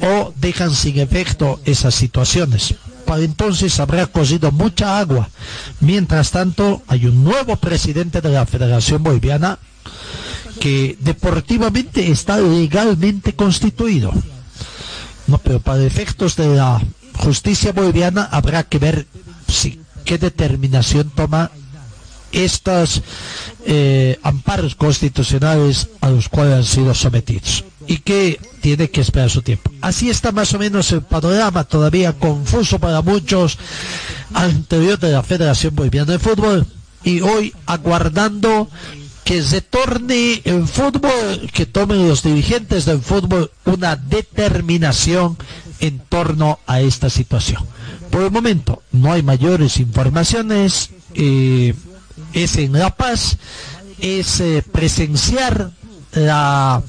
[0.02, 2.74] o dejan sin efecto esas situaciones
[3.10, 5.28] para entonces habrá corrido mucha agua.
[5.80, 9.58] Mientras tanto, hay un nuevo presidente de la Federación Boliviana
[10.60, 14.14] que deportivamente está legalmente constituido.
[15.26, 16.80] No, pero para efectos de la
[17.16, 19.08] justicia boliviana habrá que ver
[19.48, 21.50] si, qué determinación toma
[22.32, 23.02] estos
[23.66, 29.42] eh, amparos constitucionales a los cuales han sido sometidos y que tiene que esperar su
[29.42, 29.72] tiempo.
[29.82, 33.58] Así está más o menos el panorama todavía confuso para muchos
[34.32, 36.68] anterior de la Federación Boliviana de Fútbol
[37.04, 38.70] y hoy aguardando
[39.24, 45.36] que se torne el fútbol, que tomen los dirigentes del fútbol una determinación
[45.80, 47.64] en torno a esta situación.
[48.12, 51.74] Por el momento no hay mayores informaciones, eh,
[52.34, 53.38] es en La Paz,
[53.98, 55.72] es eh, presenciar
[56.14, 56.84] la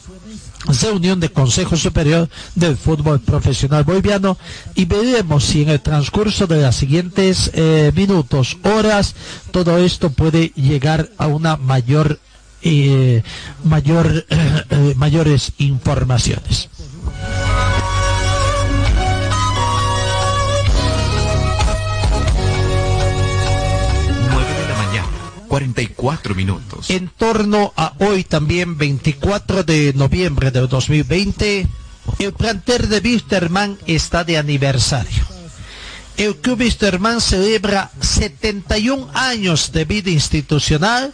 [0.66, 4.36] reunión de Consejo Superior del Fútbol Profesional Boliviano
[4.74, 9.14] y veremos si en el transcurso de las siguientes eh, minutos, horas,
[9.50, 12.20] todo esto puede llegar a una mayor,
[12.62, 13.22] eh,
[13.64, 14.26] mayor,
[14.70, 16.68] eh, mayores informaciones.
[25.50, 26.90] 44 minutos.
[26.90, 31.66] En torno a hoy también, 24 de noviembre del 2020,
[32.20, 35.24] el planter de Wisterman está de aniversario.
[36.16, 41.12] El Club Wisterman celebra 71 años de vida institucional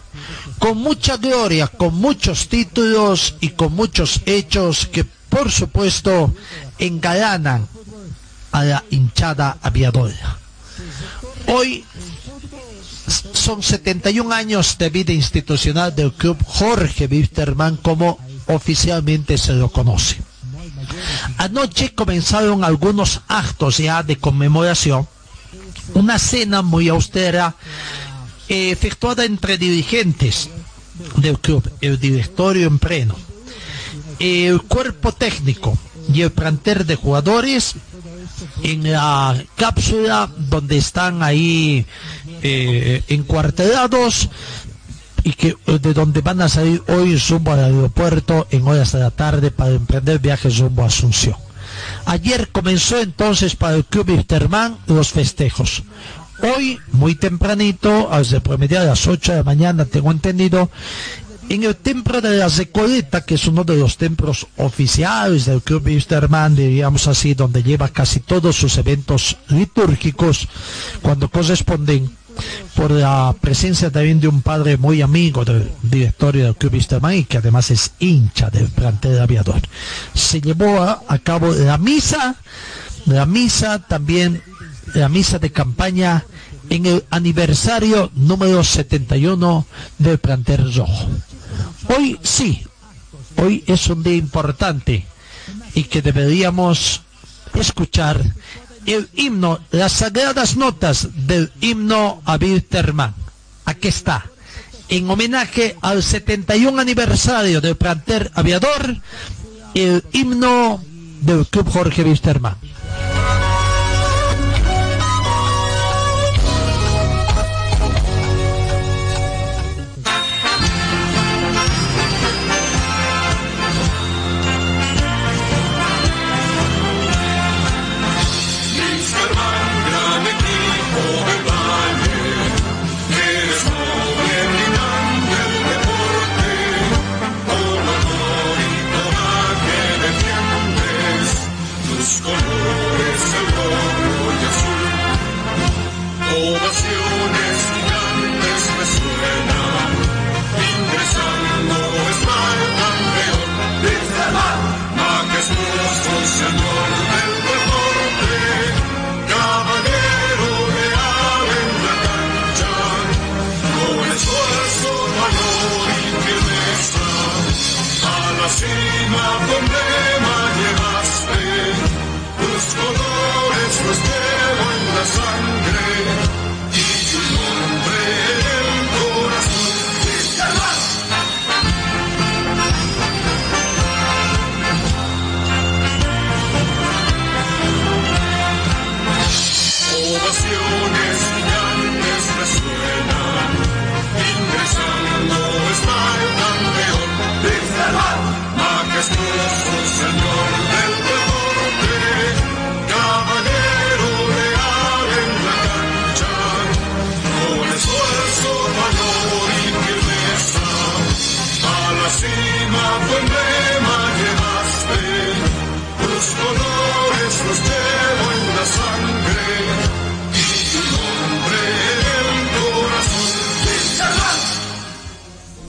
[0.58, 6.34] con mucha gloria, con muchos títulos y con muchos hechos que por supuesto
[6.78, 7.66] engalanan
[8.52, 10.36] a la hinchada aviadora.
[11.46, 11.84] Hoy
[13.06, 20.16] son 71 años de vida institucional del club Jorge Wisterman como oficialmente se lo conoce.
[21.38, 25.06] Anoche comenzaron algunos actos ya de conmemoración,
[25.94, 27.56] una cena muy austera
[28.48, 30.48] eh, efectuada entre dirigentes
[31.16, 33.16] del club, el directorio en pleno,
[34.18, 35.78] el cuerpo técnico
[36.12, 37.74] y el plantel de jugadores
[38.62, 41.86] en la cápsula donde están ahí
[42.42, 44.28] eh, encuartelados
[45.24, 49.10] y que de donde van a salir hoy rumbo al aeropuerto en horas de la
[49.10, 51.36] tarde para emprender viajes rumbo a Asunción.
[52.04, 55.82] Ayer comenzó entonces para el Club Interman los festejos.
[56.42, 60.70] Hoy, muy tempranito, a las 8 de la mañana, tengo entendido,
[61.48, 65.86] en el templo de la Recoleta, que es uno de los templos oficiales del Club
[65.86, 70.48] Wisterman, diríamos así, donde lleva casi todos sus eventos litúrgicos,
[71.02, 72.10] cuando corresponden,
[72.74, 77.24] por la presencia también de un padre muy amigo del directorio del Club Wisterman y
[77.24, 79.60] que además es hincha del plantel aviador.
[80.14, 82.36] Se llevó a, a cabo la misa,
[83.06, 84.42] la misa también,
[84.94, 86.24] la misa de campaña
[86.70, 89.66] en el aniversario número 71
[89.98, 91.08] del plantel rojo.
[91.96, 92.66] Hoy sí,
[93.36, 95.06] hoy es un día importante
[95.74, 97.02] y que deberíamos
[97.54, 98.20] escuchar
[98.86, 103.14] el himno, las sagradas notas del himno a Wilterman.
[103.64, 104.24] Aquí está.
[104.88, 108.96] En homenaje al 71 aniversario del planter aviador,
[109.74, 110.82] el himno
[111.20, 112.56] del Club Jorge Wilterman.
[168.56, 170.15] Stream of the man.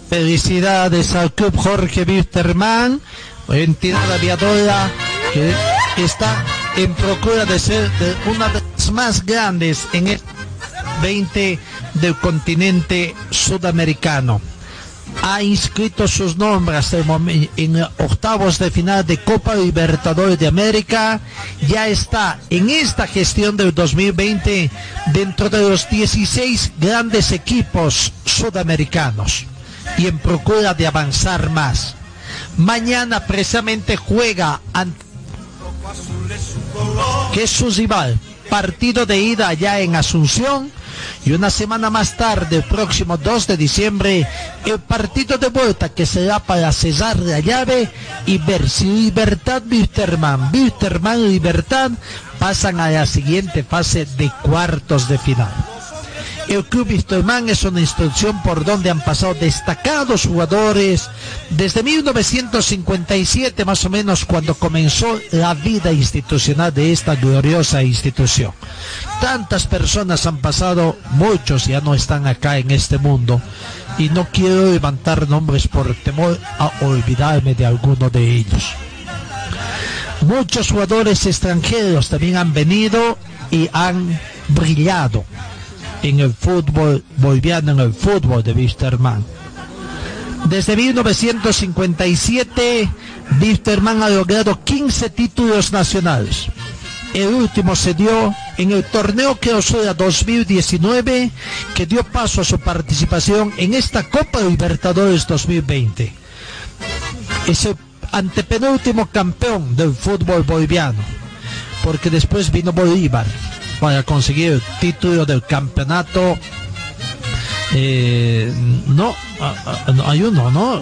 [0.10, 3.02] Felicidades al Club Jorge Wisterman,
[3.50, 4.90] entidad aviadora
[5.34, 5.54] que
[6.02, 6.46] está
[6.78, 7.92] en procura de ser
[8.26, 10.22] una de las más grandes en el
[11.02, 11.60] 20
[11.96, 14.40] del continente sudamericano.
[15.24, 16.96] Ha inscrito sus nombres
[17.58, 21.20] en octavos de final de Copa Libertadores de América.
[21.68, 24.70] Ya está en esta gestión del 2020
[25.08, 29.48] dentro de los 16 grandes equipos sudamericanos
[29.98, 31.96] y en procura de avanzar más.
[32.58, 35.08] Mañana precisamente juega ante
[37.34, 40.72] que es su rival, partido de ida allá en Asunción
[41.26, 44.28] y una semana más tarde, el próximo 2 de diciembre,
[44.66, 47.90] el partido de vuelta que será para cesar la llave
[48.26, 51.92] y ver si Libertad Wisterman, Wisterman Libertad
[52.40, 55.54] pasan a la siguiente fase de cuartos de final.
[56.48, 61.10] El Club Wisterman es una institución por donde han pasado destacados jugadores
[61.50, 68.54] desde 1957 más o menos cuando comenzó la vida institucional de esta gloriosa institución.
[69.20, 73.42] Tantas personas han pasado, muchos ya no están acá en este mundo
[73.98, 78.64] y no quiero levantar nombres por temor a olvidarme de alguno de ellos.
[80.22, 83.18] Muchos jugadores extranjeros también han venido
[83.52, 85.26] y han brillado
[86.04, 89.26] en el fútbol boliviano, en el fútbol de Wisterman.
[90.46, 92.90] Desde 1957,
[93.42, 96.48] Wisterman ha logrado 15 títulos nacionales.
[97.14, 101.32] El último se dio en el torneo que Osoya 2019,
[101.74, 106.14] que dio paso a su participación en esta Copa Libertadores 2020.
[107.48, 107.76] Es el
[108.12, 111.00] antepenúltimo campeón del fútbol boliviano,
[111.84, 113.26] porque después vino Bolívar
[113.80, 116.38] para conseguir el título del campeonato.
[117.74, 118.52] Eh,
[118.88, 119.16] no,
[120.06, 120.82] hay uno, ¿no?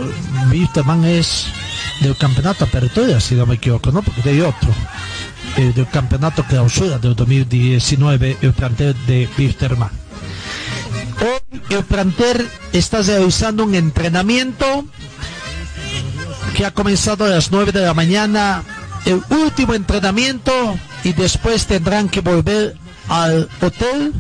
[0.52, 1.48] Wisterman es
[2.02, 4.02] del campeonato apertura, si no me equivoco, ¿no?
[4.02, 4.70] Porque hay otro.
[5.58, 9.90] Eh, del campeonato clausura del 2019, el plantel de Wisterman.
[11.22, 14.86] Hoy el plantel está realizando un entrenamiento
[16.56, 18.64] que ha comenzado a las 9 de la mañana,
[19.06, 22.76] el último entrenamiento y después tendrán que volver
[23.08, 24.14] al hotel,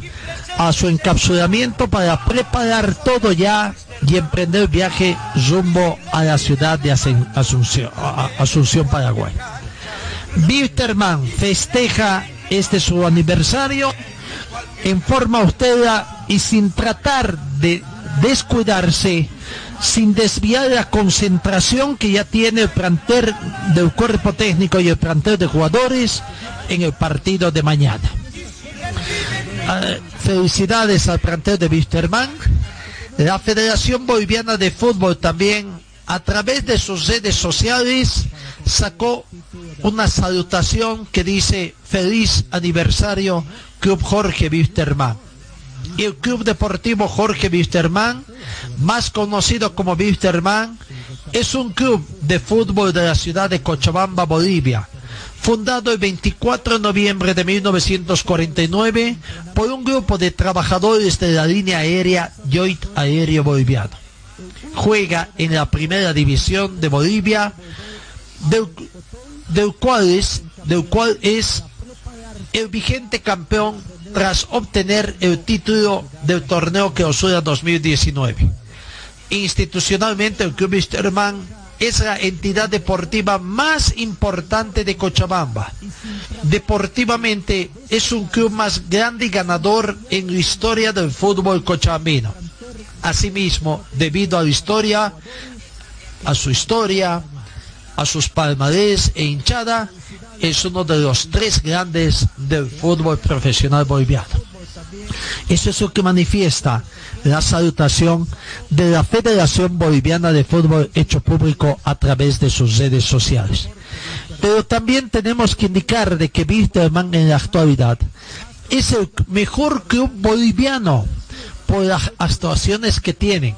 [0.58, 3.74] a su encapsulamiento para preparar todo ya
[4.08, 5.18] y emprender el viaje
[5.50, 7.92] rumbo a la ciudad de Asunción,
[8.38, 9.34] Asunción Paraguay.
[10.48, 13.94] Bitterman festeja este su aniversario
[14.84, 17.84] en forma austera y sin tratar de
[18.22, 19.30] descuidarse
[19.82, 23.36] sin desviar la concentración que ya tiene el plantel
[23.74, 26.24] del cuerpo técnico y el plantel de jugadores
[26.70, 28.10] en el partido de mañana.
[29.68, 29.82] Ah,
[30.20, 32.30] felicidades al plantel de Wisterman.
[33.18, 35.70] La Federación Boliviana de Fútbol también,
[36.06, 38.26] a través de sus redes sociales,
[38.66, 39.26] sacó
[39.82, 43.44] una salutación que dice feliz aniversario
[43.80, 45.26] Club Jorge Wisterman
[45.98, 48.24] el Club Deportivo Jorge Wisterman,
[48.80, 50.78] más conocido como Wisterman,
[51.32, 54.88] es un club de fútbol de la ciudad de Cochabamba, Bolivia,
[55.42, 59.18] fundado el 24 de noviembre de 1949
[59.54, 63.98] por un grupo de trabajadores de la línea aérea Joint Aéreo Boliviano.
[64.74, 67.54] Juega en la primera división de Bolivia,
[68.50, 71.64] del, cual, es, del cual es
[72.54, 73.76] el vigente campeón
[74.14, 78.50] tras obtener el título del torneo que Osura 2019.
[79.30, 81.36] Institucionalmente el Club Wisterman
[81.80, 85.72] es la entidad deportiva más importante de Cochabamba.
[86.44, 92.34] Deportivamente es un club más grande y ganador en la historia del fútbol cochabambino.
[93.02, 95.14] Asimismo, debido a la historia,
[96.24, 97.22] a su historia,
[97.96, 99.90] a sus palmarés e hinchada,
[100.40, 104.55] es uno de los tres grandes del fútbol profesional boliviano.
[105.50, 106.84] Eso es lo que manifiesta
[107.24, 108.28] la salutación
[108.70, 113.70] de la Federación Boliviana de Fútbol hecho público a través de sus redes sociales.
[114.42, 117.98] Pero también tenemos que indicar de que Wisterman en la actualidad
[118.70, 121.06] es el mejor club boliviano
[121.66, 123.56] por las actuaciones que tienen.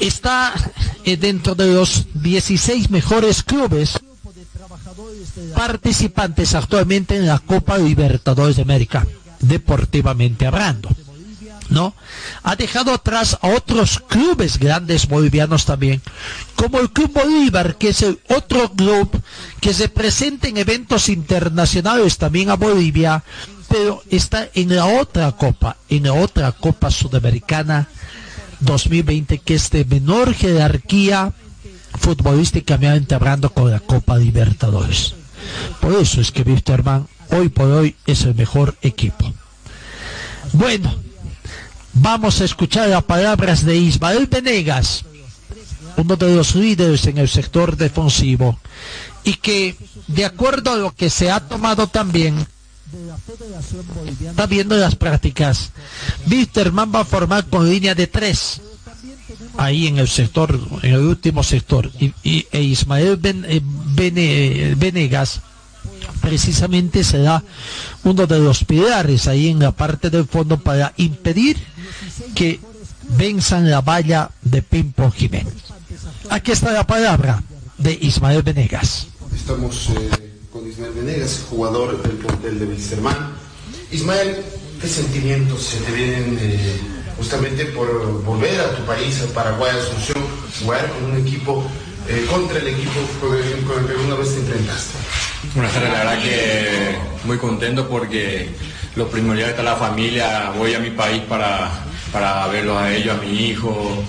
[0.00, 0.52] Está
[1.04, 3.98] eh, dentro de los 16 mejores clubes
[5.54, 9.06] participantes actualmente en la Copa Libertadores de América,
[9.40, 10.88] deportivamente hablando.
[11.70, 11.94] ¿No?
[12.44, 16.00] Ha dejado atrás a otros clubes grandes bolivianos también,
[16.56, 19.10] como el Club Bolívar, que es el otro club
[19.60, 23.22] que se presenta en eventos internacionales también a Bolivia,
[23.68, 27.86] pero está en la otra copa, en la otra Copa Sudamericana
[28.60, 31.34] 2020, que es de menor jerarquía
[31.98, 35.14] futbolísticamente hablando con la Copa Libertadores.
[35.80, 39.32] Por eso es que Wisterman hoy por hoy es el mejor equipo.
[40.52, 40.94] Bueno,
[41.94, 45.04] vamos a escuchar las palabras de Ismael Venegas,
[45.96, 48.58] uno de los líderes en el sector defensivo,
[49.24, 49.76] y que
[50.06, 52.46] de acuerdo a lo que se ha tomado también
[54.20, 55.70] está viendo las prácticas.
[56.30, 58.62] Wisterman va a formar con línea de tres
[59.58, 65.42] ahí en el sector, en el último sector, y, e Ismael eh, Venegas
[66.20, 67.42] precisamente será
[68.04, 71.56] uno de los pilares ahí en la parte del fondo para impedir
[72.34, 72.60] que
[73.16, 75.54] venzan la valla de Pimpo Jiménez.
[76.30, 77.42] Aquí está la palabra
[77.78, 79.06] de Ismael Venegas.
[79.34, 80.10] Estamos eh,
[80.52, 83.32] con Ismael Venegas, jugador del portel de Wilstermann.
[83.90, 84.36] Ismael,
[84.80, 86.38] ¿qué sentimientos se te vienen?
[86.40, 86.80] Eh,
[87.18, 90.24] justamente por volver a tu país, al Paraguay, Asunción,
[90.60, 91.64] jugar con un equipo,
[92.08, 94.98] eh, contra el equipo con el, que una vez te enfrentaste.
[95.54, 98.48] Buenas tardes, la verdad que muy contento porque
[98.96, 101.70] lo primordial está la familia, voy a mi país para,
[102.12, 104.04] para verlos a ellos, a mi hijo,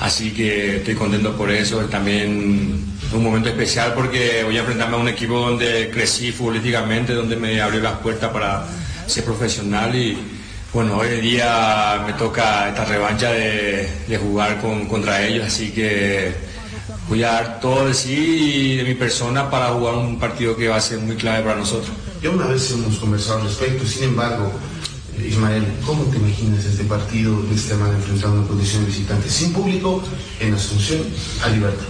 [0.00, 5.00] así que estoy contento por eso, también un momento especial porque voy a enfrentarme a
[5.00, 8.64] un equipo donde crecí futbolísticamente, donde me abrió las puertas para
[9.06, 9.94] ser profesional.
[9.94, 10.16] Y
[10.72, 16.49] bueno, hoy en día me toca esta revancha de, jugar contra ellos, así que
[17.10, 20.68] voy a dar todo de sí y de mi persona para jugar un partido que
[20.68, 21.90] va a ser muy clave para nosotros.
[22.22, 24.52] Ya una vez hemos conversado al respecto, sin embargo,
[25.18, 30.02] Ismael, ¿cómo te imaginas este partido de este man enfrentando una condición visitante sin público
[30.38, 31.02] en Asunción
[31.44, 31.84] a Libertad?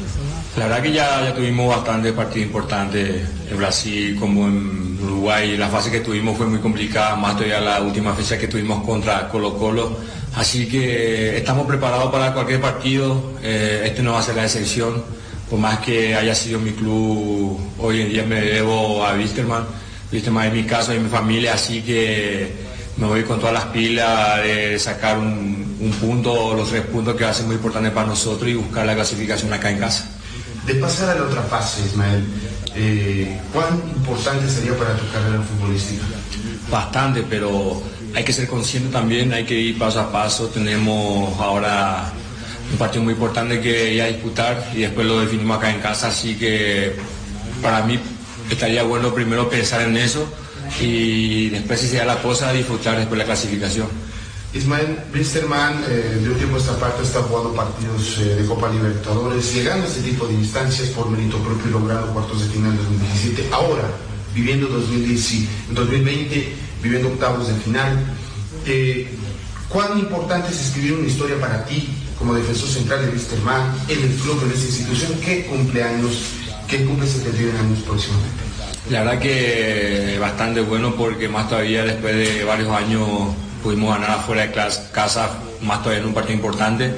[0.57, 5.57] La verdad que ya, ya tuvimos bastante partidos importantes en Brasil como en Uruguay.
[5.57, 9.29] La fase que tuvimos fue muy complicada, más todavía la última fecha que tuvimos contra
[9.29, 9.97] Colo Colo.
[10.37, 13.35] Así que estamos preparados para cualquier partido.
[13.43, 15.03] Eh, este no va a ser la excepción.
[15.49, 19.65] Por más que haya sido mi club, hoy en día me debo a Wisterman.
[20.13, 22.53] Wisterman es mi casa y mi familia, así que
[22.97, 27.25] me voy con todas las pilas de sacar un, un punto, los tres puntos que
[27.25, 30.09] va a ser muy importante para nosotros y buscar la clasificación acá en casa.
[30.67, 32.23] De pasar a la otra fase, Ismael,
[32.77, 36.05] eh, ¿cuán importante sería para tu carrera futbolística?
[36.71, 37.83] Bastante, pero
[38.15, 40.47] hay que ser consciente también, hay que ir paso a paso.
[40.49, 42.13] Tenemos ahora
[42.71, 46.09] un partido muy importante que ir a disputar y después lo definimos acá en casa,
[46.09, 46.95] así que
[47.63, 47.99] para mí
[48.51, 50.27] estaría bueno primero pensar en eso
[50.81, 53.89] y después si sea la cosa disfrutar después la clasificación.
[54.53, 59.55] Ismael Wisterman, eh, de un tiempo esta parte, está jugando partidos eh, de Copa Libertadores,
[59.55, 62.79] llegando a este tipo de instancias por mérito propio y logrando cuartos de final en
[62.79, 63.49] 2017.
[63.53, 63.85] Ahora,
[64.35, 67.97] viviendo 2020, viviendo octavos de final.
[68.67, 69.09] Eh,
[69.69, 71.89] ¿Cuán importante es escribir una historia para ti
[72.19, 75.13] como defensor central de Wisterman en el club, en esta institución?
[75.25, 76.25] ¿Qué cumpleaños,
[76.67, 78.43] qué cumple 71 años próximamente?
[78.91, 83.07] La verdad que bastante bueno porque más todavía después de varios años
[83.63, 85.31] pudimos ganar afuera de casa,
[85.63, 86.95] más todavía en un partido importante,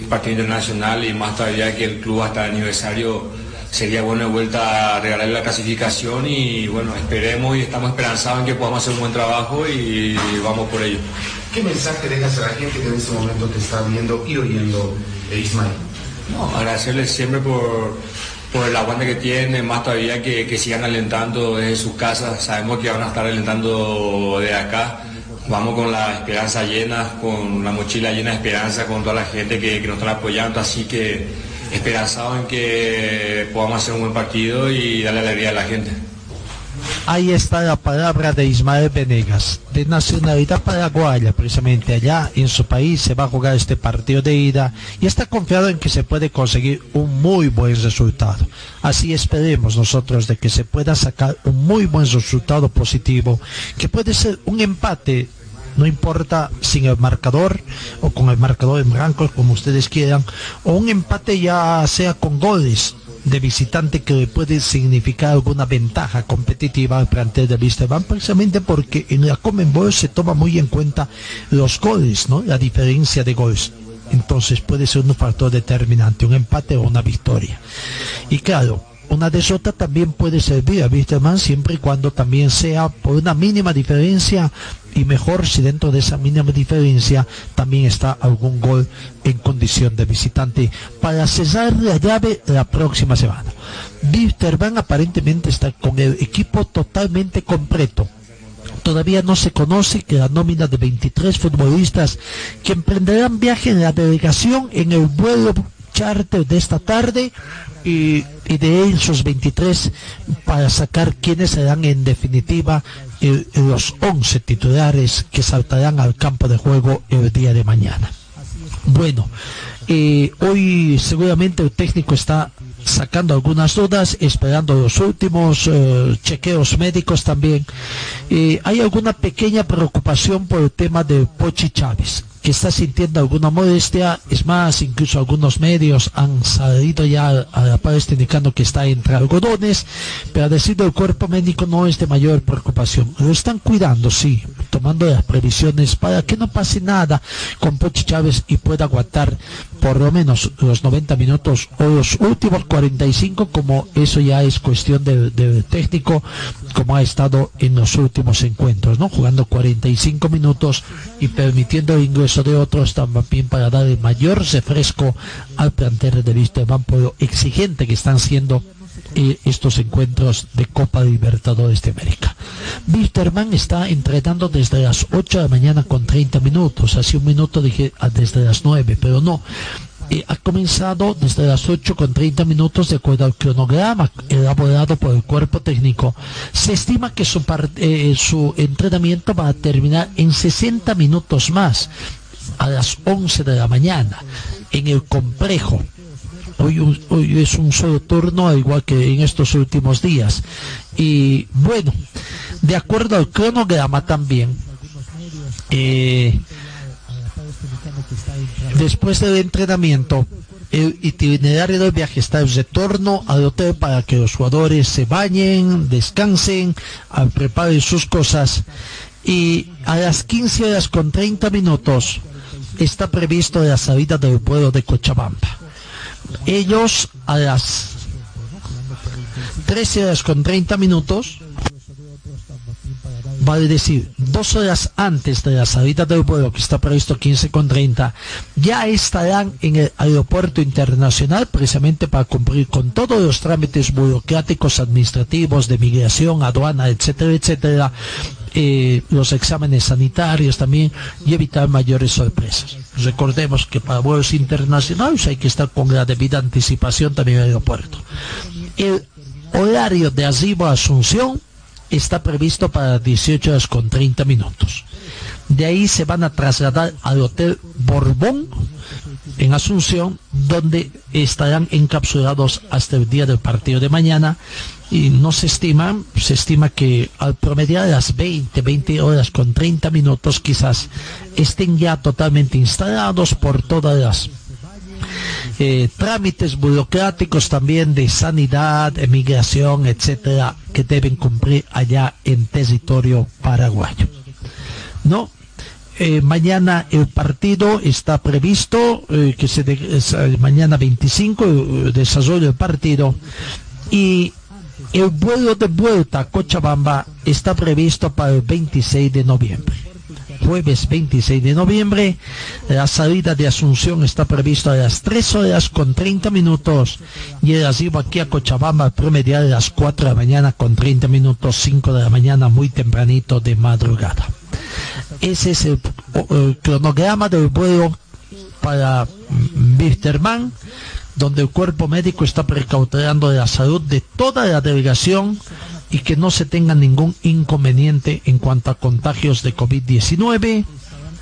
[0.00, 3.30] un partido internacional y más todavía que el club hasta el aniversario
[3.70, 8.46] sería bueno de vuelta a regalarle la clasificación y bueno, esperemos y estamos esperanzados en
[8.46, 10.98] que podamos hacer un buen trabajo y vamos por ello.
[11.52, 14.94] ¿Qué mensaje dejas a la gente que en este momento te está viendo y oyendo,
[15.30, 15.72] eh, Ismael?
[16.32, 17.96] No, agradecerles siempre por,
[18.52, 22.78] por el aguante que tienen, más todavía que, que sigan alentando desde sus casas, sabemos
[22.80, 25.05] que van a estar alentando de acá
[25.48, 29.58] vamos con la esperanza llena, con la mochila llena de esperanza, con toda la gente
[29.58, 31.26] que, nos está apoyando, así que
[31.72, 35.90] esperanzado en que podamos hacer un buen partido y darle alegría a la gente.
[37.06, 43.00] Ahí está la palabra de Ismael Venegas, de nacionalidad paraguaya, precisamente allá en su país
[43.00, 46.30] se va a jugar este partido de ida y está confiado en que se puede
[46.30, 48.46] conseguir un muy buen resultado.
[48.82, 53.40] Así esperemos nosotros de que se pueda sacar un muy buen resultado positivo,
[53.78, 55.28] que puede ser un empate
[55.76, 57.60] no importa sin el marcador
[58.00, 60.24] o con el marcador en blanco, como ustedes quieran,
[60.64, 62.94] o un empate ya sea con goles
[63.26, 69.26] de visitante que puede significar alguna ventaja competitiva al plantel de Van precisamente porque en
[69.26, 71.08] la Comenbol se toma muy en cuenta
[71.50, 72.42] los goles, ¿no?
[72.42, 73.72] La diferencia de goles.
[74.12, 77.58] Entonces puede ser un factor determinante, un empate o una victoria.
[78.30, 83.16] Y claro, una desota también puede servir a Wisterman siempre y cuando también sea por
[83.16, 84.50] una mínima diferencia
[84.94, 88.88] y mejor si dentro de esa mínima diferencia también está algún gol
[89.24, 90.70] en condición de visitante.
[91.00, 93.44] Para cesar la llave la próxima semana.
[94.12, 98.08] Wisterman aparentemente está con el equipo totalmente completo.
[98.82, 102.18] Todavía no se conoce que la nómina de 23 futbolistas
[102.62, 105.54] que emprenderán viaje en la delegación en el vuelo
[105.96, 107.32] de esta tarde
[107.82, 109.92] y, de esos 23
[110.44, 112.84] para sacar quiénes serán en definitiva
[113.54, 118.10] los 11 titulares que saltarán al campo de juego el día de mañana.
[118.84, 119.26] Bueno,
[119.88, 122.50] eh, hoy seguramente el técnico está
[122.84, 127.64] sacando algunas dudas, esperando los últimos eh, chequeos médicos también.
[128.28, 133.50] Eh, hay alguna pequeña preocupación por el tema de Pochi Chávez que está sintiendo alguna
[133.50, 138.86] modestia, es más, incluso algunos medios han salido ya a la par indicando que está
[138.86, 139.84] entre algodones,
[140.32, 143.12] pero a decir del cuerpo médico no es de mayor preocupación.
[143.18, 147.20] Lo están cuidando, sí, tomando las previsiones para que no pase nada
[147.58, 149.36] con Pochi Chávez y pueda aguantar
[149.80, 155.02] por lo menos los 90 minutos o los últimos 45 como eso ya es cuestión
[155.02, 156.22] del técnico
[156.74, 159.08] como ha estado en los últimos encuentros, ¿no?
[159.08, 160.84] Jugando 45 minutos
[161.18, 165.16] y permitiendo el ingreso de otros también para dar el mayor refresco
[165.56, 168.62] al plantel de Wisterman por lo exigente que están siendo
[169.14, 172.34] eh, estos encuentros de Copa Libertadores de América.
[172.92, 177.62] Wisterman está entrenando desde las 8 de la mañana con 30 minutos, hace un minuto
[177.62, 179.42] dije ah, desde las 9, pero no,
[180.08, 185.14] eh, ha comenzado desde las 8 con 30 minutos de acuerdo al cronograma elaborado por
[185.14, 186.14] el cuerpo técnico.
[186.52, 187.42] Se estima que su,
[187.76, 191.90] eh, su entrenamiento va a terminar en 60 minutos más,
[192.58, 194.18] a las 11 de la mañana,
[194.70, 195.82] en el complejo.
[196.58, 196.78] Hoy,
[197.10, 200.42] hoy es un solo turno, igual que en estos últimos días.
[200.96, 201.92] Y bueno,
[202.62, 204.56] de acuerdo al cronograma también,
[205.70, 206.40] eh,
[208.78, 210.26] Después del entrenamiento,
[210.70, 215.88] el itinerario del viaje está el retorno al hotel para que los jugadores se bañen,
[215.88, 216.74] descansen,
[217.34, 218.64] preparen sus cosas.
[219.24, 222.20] Y a las 15 horas con 30 minutos
[222.84, 225.58] está previsto la salida del vuelo de Cochabamba.
[226.44, 227.90] Ellos a las
[229.66, 231.38] 13 horas con 30 minutos
[233.46, 237.68] vale decir, dos horas antes de la salida del vuelo que está previsto 15 con
[237.68, 238.12] 30,
[238.56, 245.68] ya estarán en el aeropuerto internacional precisamente para cumplir con todos los trámites burocráticos, administrativos,
[245.68, 247.92] de migración, aduana, etcétera, etcétera,
[248.58, 250.90] eh, los exámenes sanitarios también
[251.26, 252.78] y evitar mayores sorpresas.
[252.96, 257.48] Recordemos que para vuelos internacionales hay que estar con la debida anticipación también en el
[257.50, 257.98] aeropuerto.
[258.78, 259.04] El
[259.52, 261.38] horario de arribo a Asunción
[261.90, 264.86] está previsto para 18 horas con 30 minutos.
[265.48, 268.48] De ahí se van a trasladar al Hotel Borbón
[269.36, 274.38] en Asunción, donde estarán encapsulados hasta el día del partido de mañana.
[274.90, 279.90] Y no se estima, se estima que al promediar las 20, 20 horas con 30
[279.90, 280.88] minutos quizás
[281.36, 284.30] estén ya totalmente instalados por todas las
[285.58, 294.06] eh, trámites burocráticos también de sanidad, emigración, etcétera, que deben cumplir allá en territorio paraguayo.
[295.04, 295.30] ¿No?
[295.98, 301.46] Eh, mañana el partido está previsto eh, que se de, mañana 25
[301.90, 303.14] desarrollo el partido
[303.90, 304.34] y
[304.92, 309.76] el vuelo de vuelta a Cochabamba está previsto para el 26 de noviembre
[310.46, 312.16] jueves 26 de noviembre.
[312.68, 316.98] La salida de Asunción está prevista a las 3 horas con 30 minutos
[317.42, 321.08] y el arribo aquí a Cochabamba promediar a las 4 de la mañana con 30
[321.08, 324.28] minutos, 5 de la mañana muy tempranito de madrugada.
[325.20, 325.80] Ese es el,
[326.62, 327.96] cronograma del vuelo
[328.60, 329.06] para
[329.78, 330.52] Wisterman,
[331.16, 335.38] donde el cuerpo médico está precautelando la salud de toda la delegación
[335.90, 340.64] y que no se tenga ningún inconveniente en cuanto a contagios de COVID-19.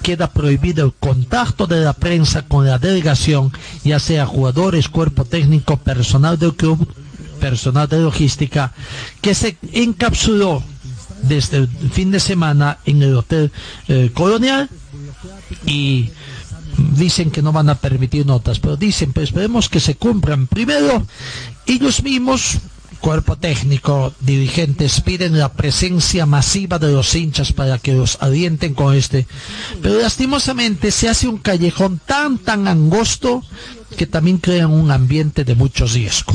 [0.02, 3.52] Queda prohibido el contacto de la prensa con la delegación,
[3.84, 6.86] ya sea jugadores, cuerpo técnico, personal del club,
[7.40, 8.72] personal de logística,
[9.22, 10.62] que se encapsuló
[11.22, 13.50] desde el fin de semana en el Hotel
[13.88, 14.68] eh, Colonial
[15.66, 16.10] y
[16.76, 20.46] dicen que no van a permitir notas, pero dicen, pues esperemos que se cumplan.
[20.46, 21.06] Primero,
[21.66, 22.58] ellos mismos
[23.04, 28.94] cuerpo técnico, dirigentes piden la presencia masiva de los hinchas para que los alienten con
[28.94, 29.26] este.
[29.82, 33.42] Pero lastimosamente se hace un callejón tan, tan angosto
[33.98, 36.32] que también crean un ambiente de mucho riesgo.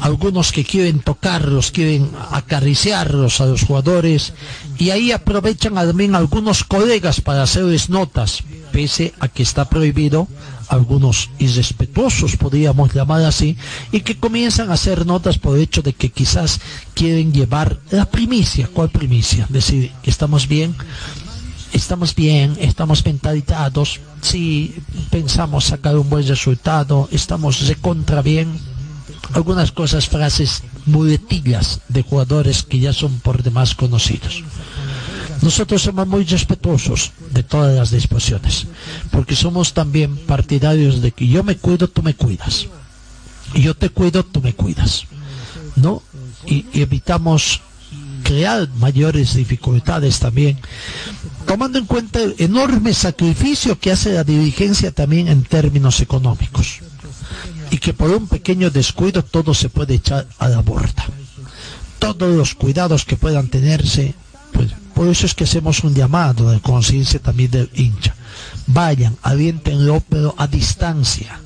[0.00, 4.32] Algunos que quieren tocarlos, quieren acariciarlos a los jugadores
[4.78, 8.42] y ahí aprovechan también algunos colegas para hacerles notas,
[8.72, 10.28] pese a que está prohibido
[10.68, 13.56] algunos irrespetuosos, podríamos llamar así,
[13.92, 16.60] y que comienzan a hacer notas por el hecho de que quizás
[16.94, 18.68] quieren llevar la primicia.
[18.72, 19.46] ¿Cuál primicia?
[19.48, 20.74] Decir, estamos bien,
[21.72, 24.74] estamos bien, estamos mentalizados, si
[25.10, 28.75] pensamos sacar un buen resultado, estamos de contra bien.
[29.34, 34.42] Algunas cosas, frases muletillas de jugadores que ya son por demás conocidos.
[35.42, 38.66] Nosotros somos muy respetuosos de todas las disposiciones,
[39.10, 42.66] porque somos también partidarios de que yo me cuido, tú me cuidas.
[43.54, 45.04] Y yo te cuido, tú me cuidas.
[45.76, 46.02] ¿No?
[46.46, 47.60] Y, evitamos
[48.22, 50.58] crear mayores dificultades también,
[51.46, 56.80] tomando en cuenta el enorme sacrificio que hace la dirigencia también en términos económicos.
[57.70, 61.06] Y que por un pequeño descuido todo se puede echar a la borda.
[61.98, 64.14] Todos los cuidados que puedan tenerse,
[64.52, 68.14] pues por eso es que hacemos un llamado de conciencia también del hincha.
[68.66, 71.40] Vayan, avientenlo, pero a distancia.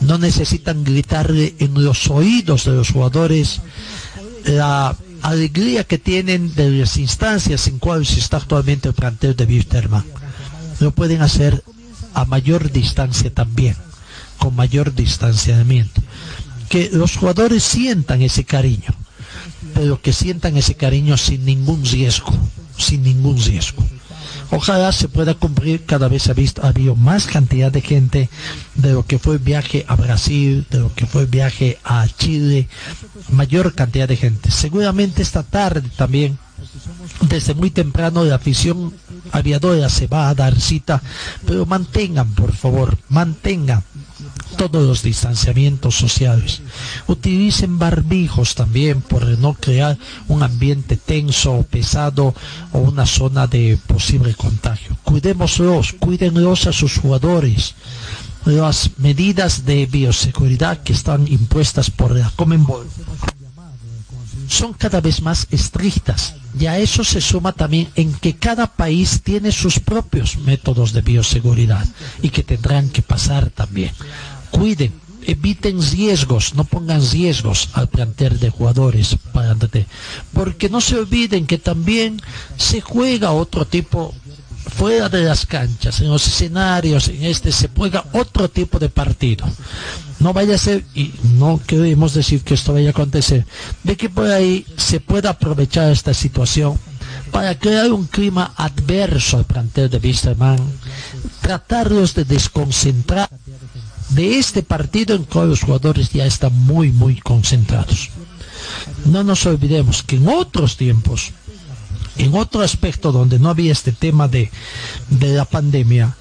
[0.00, 3.60] No necesitan gritarle en los oídos de los jugadores
[4.44, 10.04] la alegría que tienen de las instancias en cuales está actualmente el plantel de Wisterman.
[10.80, 11.62] Lo pueden hacer
[12.14, 13.76] a mayor distancia también,
[14.38, 16.02] con mayor distanciamiento.
[16.68, 18.94] Que los jugadores sientan ese cariño,
[19.74, 22.32] pero que sientan ese cariño sin ningún riesgo
[22.78, 23.84] sin ningún riesgo.
[24.50, 28.30] Ojalá se pueda cumplir, cada vez ha visto, ha habido más cantidad de gente
[28.76, 32.06] de lo que fue el viaje a Brasil, de lo que fue el viaje a
[32.08, 32.66] Chile,
[33.30, 34.50] mayor cantidad de gente.
[34.50, 36.38] Seguramente esta tarde también,
[37.28, 38.94] desde muy temprano, la afición
[39.32, 41.02] aviadora se va a dar cita,
[41.46, 43.84] pero mantengan, por favor, mantengan
[44.58, 46.60] todos los distanciamientos sociales.
[47.06, 49.96] Utilicen barbijos también por no crear
[50.26, 52.34] un ambiente tenso o pesado
[52.72, 54.96] o una zona de posible contagio.
[55.04, 57.76] Cuidémoslos, cuídenlos a sus jugadores.
[58.44, 62.86] Las medidas de bioseguridad que están impuestas por la Comenbol
[64.48, 66.34] son cada vez más estrictas.
[66.58, 71.02] Y a eso se suma también en que cada país tiene sus propios métodos de
[71.02, 71.86] bioseguridad
[72.22, 73.92] y que tendrán que pasar también
[74.50, 74.92] cuiden,
[75.26, 79.54] eviten riesgos, no pongan riesgos al plantear de jugadores, para,
[80.32, 82.20] porque no se olviden que también
[82.56, 84.14] se juega otro tipo
[84.68, 89.46] fuera de las canchas, en los escenarios, en este se juega otro tipo de partido.
[90.20, 93.46] No vaya a ser, y no queremos decir que esto vaya a acontecer,
[93.82, 96.78] de que por ahí se pueda aprovechar esta situación
[97.30, 100.58] para crear un clima adverso al plantel de Wisterman,
[101.40, 103.28] tratarlos de desconcentrar
[104.10, 108.10] de este partido en que los jugadores ya están muy, muy concentrados.
[109.04, 111.32] No nos olvidemos que en otros tiempos
[112.18, 114.50] en otro aspecto donde no había este tema de,
[115.08, 116.16] de la pandemia,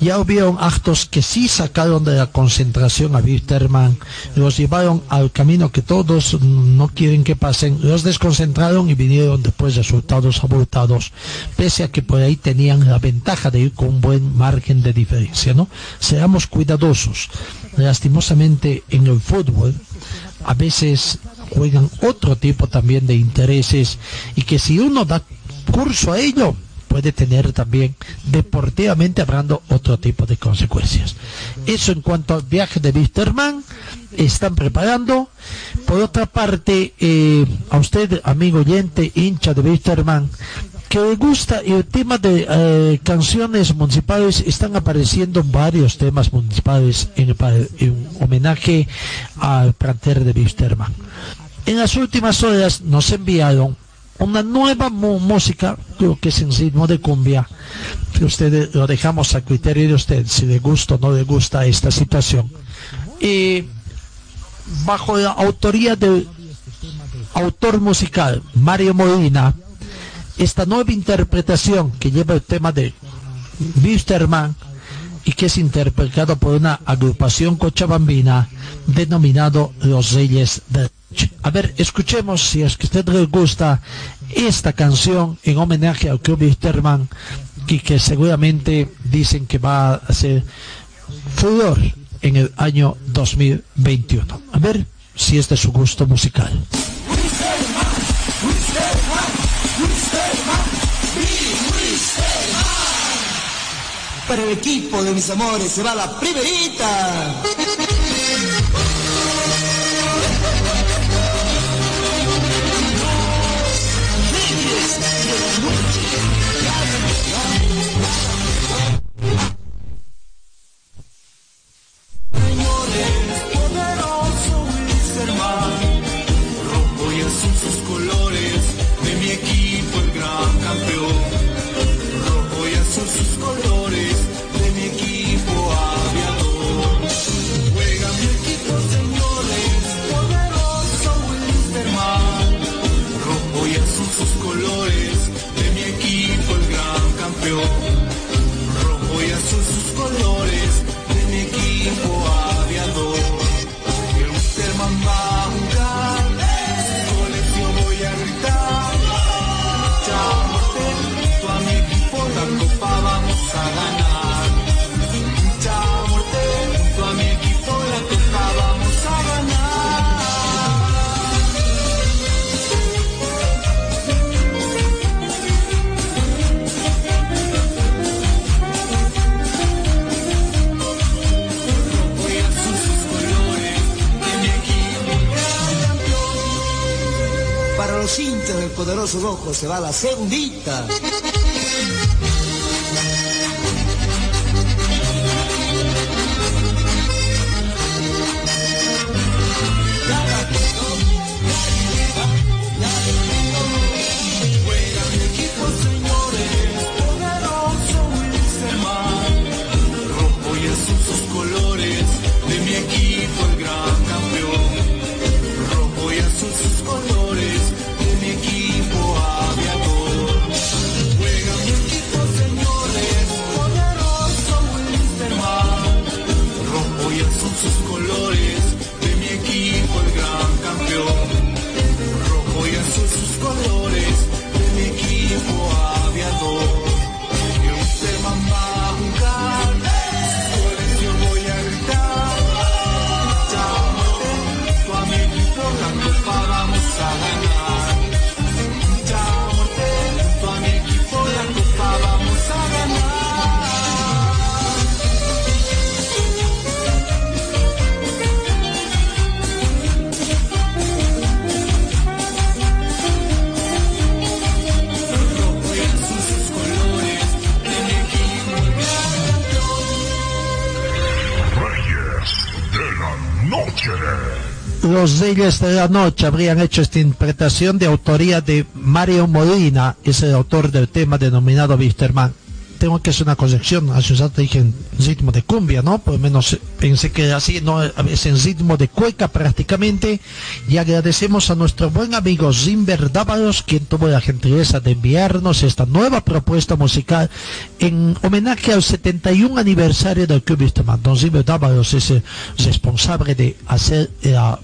[0.00, 3.96] ya hubieron actos que sí sacaron de la concentración a Wisterman,
[4.34, 9.76] los llevaron al camino que todos no quieren que pasen, los desconcentraron y vinieron después
[9.76, 11.12] resultados abultados,
[11.56, 14.92] pese a que por ahí tenían la ventaja de ir con un buen margen de
[14.92, 15.68] diferencia, ¿no?
[15.98, 17.28] Seamos cuidadosos.
[17.76, 19.74] Lastimosamente en el fútbol
[20.44, 21.18] a veces
[21.50, 23.98] juegan otro tipo también de intereses
[24.34, 25.22] y que si uno da
[25.70, 26.56] curso a ello,
[26.88, 31.16] puede tener también deportivamente hablando otro tipo de consecuencias.
[31.66, 33.64] Eso en cuanto al viaje de Wisterman,
[34.16, 35.28] están preparando.
[35.86, 40.28] Por otra parte, eh, a usted, amigo oyente, hincha de Wisterman,
[40.88, 47.34] que le gusta el tema de eh, canciones municipales, están apareciendo varios temas municipales en,
[47.78, 48.88] en homenaje
[49.38, 50.92] al planter de Wisterman.
[51.66, 53.76] En las últimas horas nos enviaron
[54.18, 57.48] una nueva música, creo que es en ritmo de cumbia,
[58.12, 61.66] que ustedes lo dejamos a criterio de usted, si le gusta o no le gusta
[61.66, 62.50] esta situación.
[63.20, 63.64] Y
[64.84, 66.28] bajo la autoría del
[67.34, 69.54] autor musical Mario Molina,
[70.38, 72.94] esta nueva interpretación que lleva el tema de
[73.82, 74.54] Wisterman
[75.24, 78.48] y que es interpretado por una agrupación cochabambina
[78.86, 80.88] denominado Los Reyes de
[81.42, 83.80] a ver, escuchemos si es que a usted le gusta
[84.34, 87.08] esta canción en homenaje al Club Wisterman
[87.68, 90.44] y que seguramente dicen que va a ser
[91.36, 91.78] furor
[92.22, 94.42] en el año 2021.
[94.52, 96.52] A ver si es de su gusto musical.
[104.26, 107.42] Para el equipo de mis amores se va la primerita.
[188.86, 190.86] Poderoso rojo se va a la segundita.
[275.06, 280.20] Los Reyes de la Noche habrían hecho esta interpretación de autoría de Mario Molina, es
[280.24, 282.34] el autor del tema denominado Wisterman.
[282.78, 283.90] tengo que hacer una corrección.
[283.90, 285.98] Hace un rato dije en ritmo de cumbia, ¿no?
[285.98, 290.20] Por lo menos pensé que así, no, es en ritmo de cueca prácticamente.
[290.68, 295.86] Y agradecemos a nuestro buen amigo Zimber Dávalos, quien tuvo la gentileza de enviarnos esta
[295.86, 297.30] nueva propuesta musical
[297.78, 301.00] en homenaje al 71 aniversario del Club Wisterman.
[301.00, 302.24] Don Zimber Dávalos es el
[302.58, 304.58] responsable de hacer la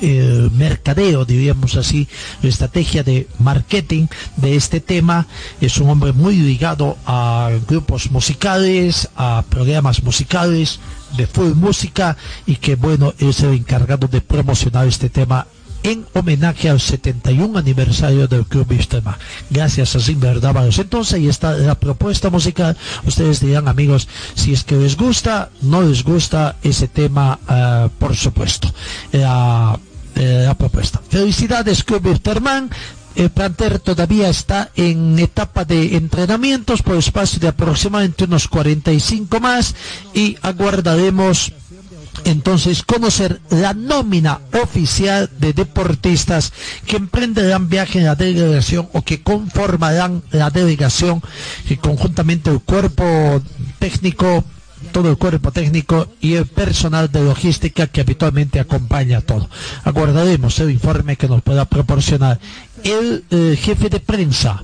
[0.00, 2.08] eh, mercadeo, diríamos así,
[2.42, 5.26] la estrategia de marketing de este tema.
[5.60, 10.80] Es un hombre muy ligado a grupos musicales, a programas musicales
[11.16, 12.16] de full música
[12.46, 15.46] y que bueno, es el encargado de promocionar este tema
[15.84, 19.16] en homenaje al 71 aniversario del Club Vistema.
[19.50, 20.78] Gracias a Zimber Dávalos.
[20.78, 22.76] Entonces ahí está la propuesta musical.
[23.06, 28.16] Ustedes dirán, amigos, si es que les gusta, no les gusta ese tema, uh, por
[28.16, 28.72] supuesto.
[29.12, 29.78] La,
[30.16, 31.00] eh, la propuesta.
[31.08, 32.70] Felicidades, Club Wisterman.
[33.14, 39.76] El planter todavía está en etapa de entrenamientos por espacio de aproximadamente unos 45 más
[40.12, 41.52] y aguardaremos
[42.24, 46.52] entonces conocer la nómina oficial de deportistas
[46.86, 51.22] que emprenderán viaje en la delegación o que conformarán la delegación
[51.68, 53.42] y conjuntamente el cuerpo
[53.78, 54.44] técnico
[54.92, 59.48] todo el cuerpo técnico y el personal de logística que habitualmente acompaña todo.
[59.82, 62.38] Aguardaremos el informe que nos pueda proporcionar
[62.82, 64.62] el eh, jefe de prensa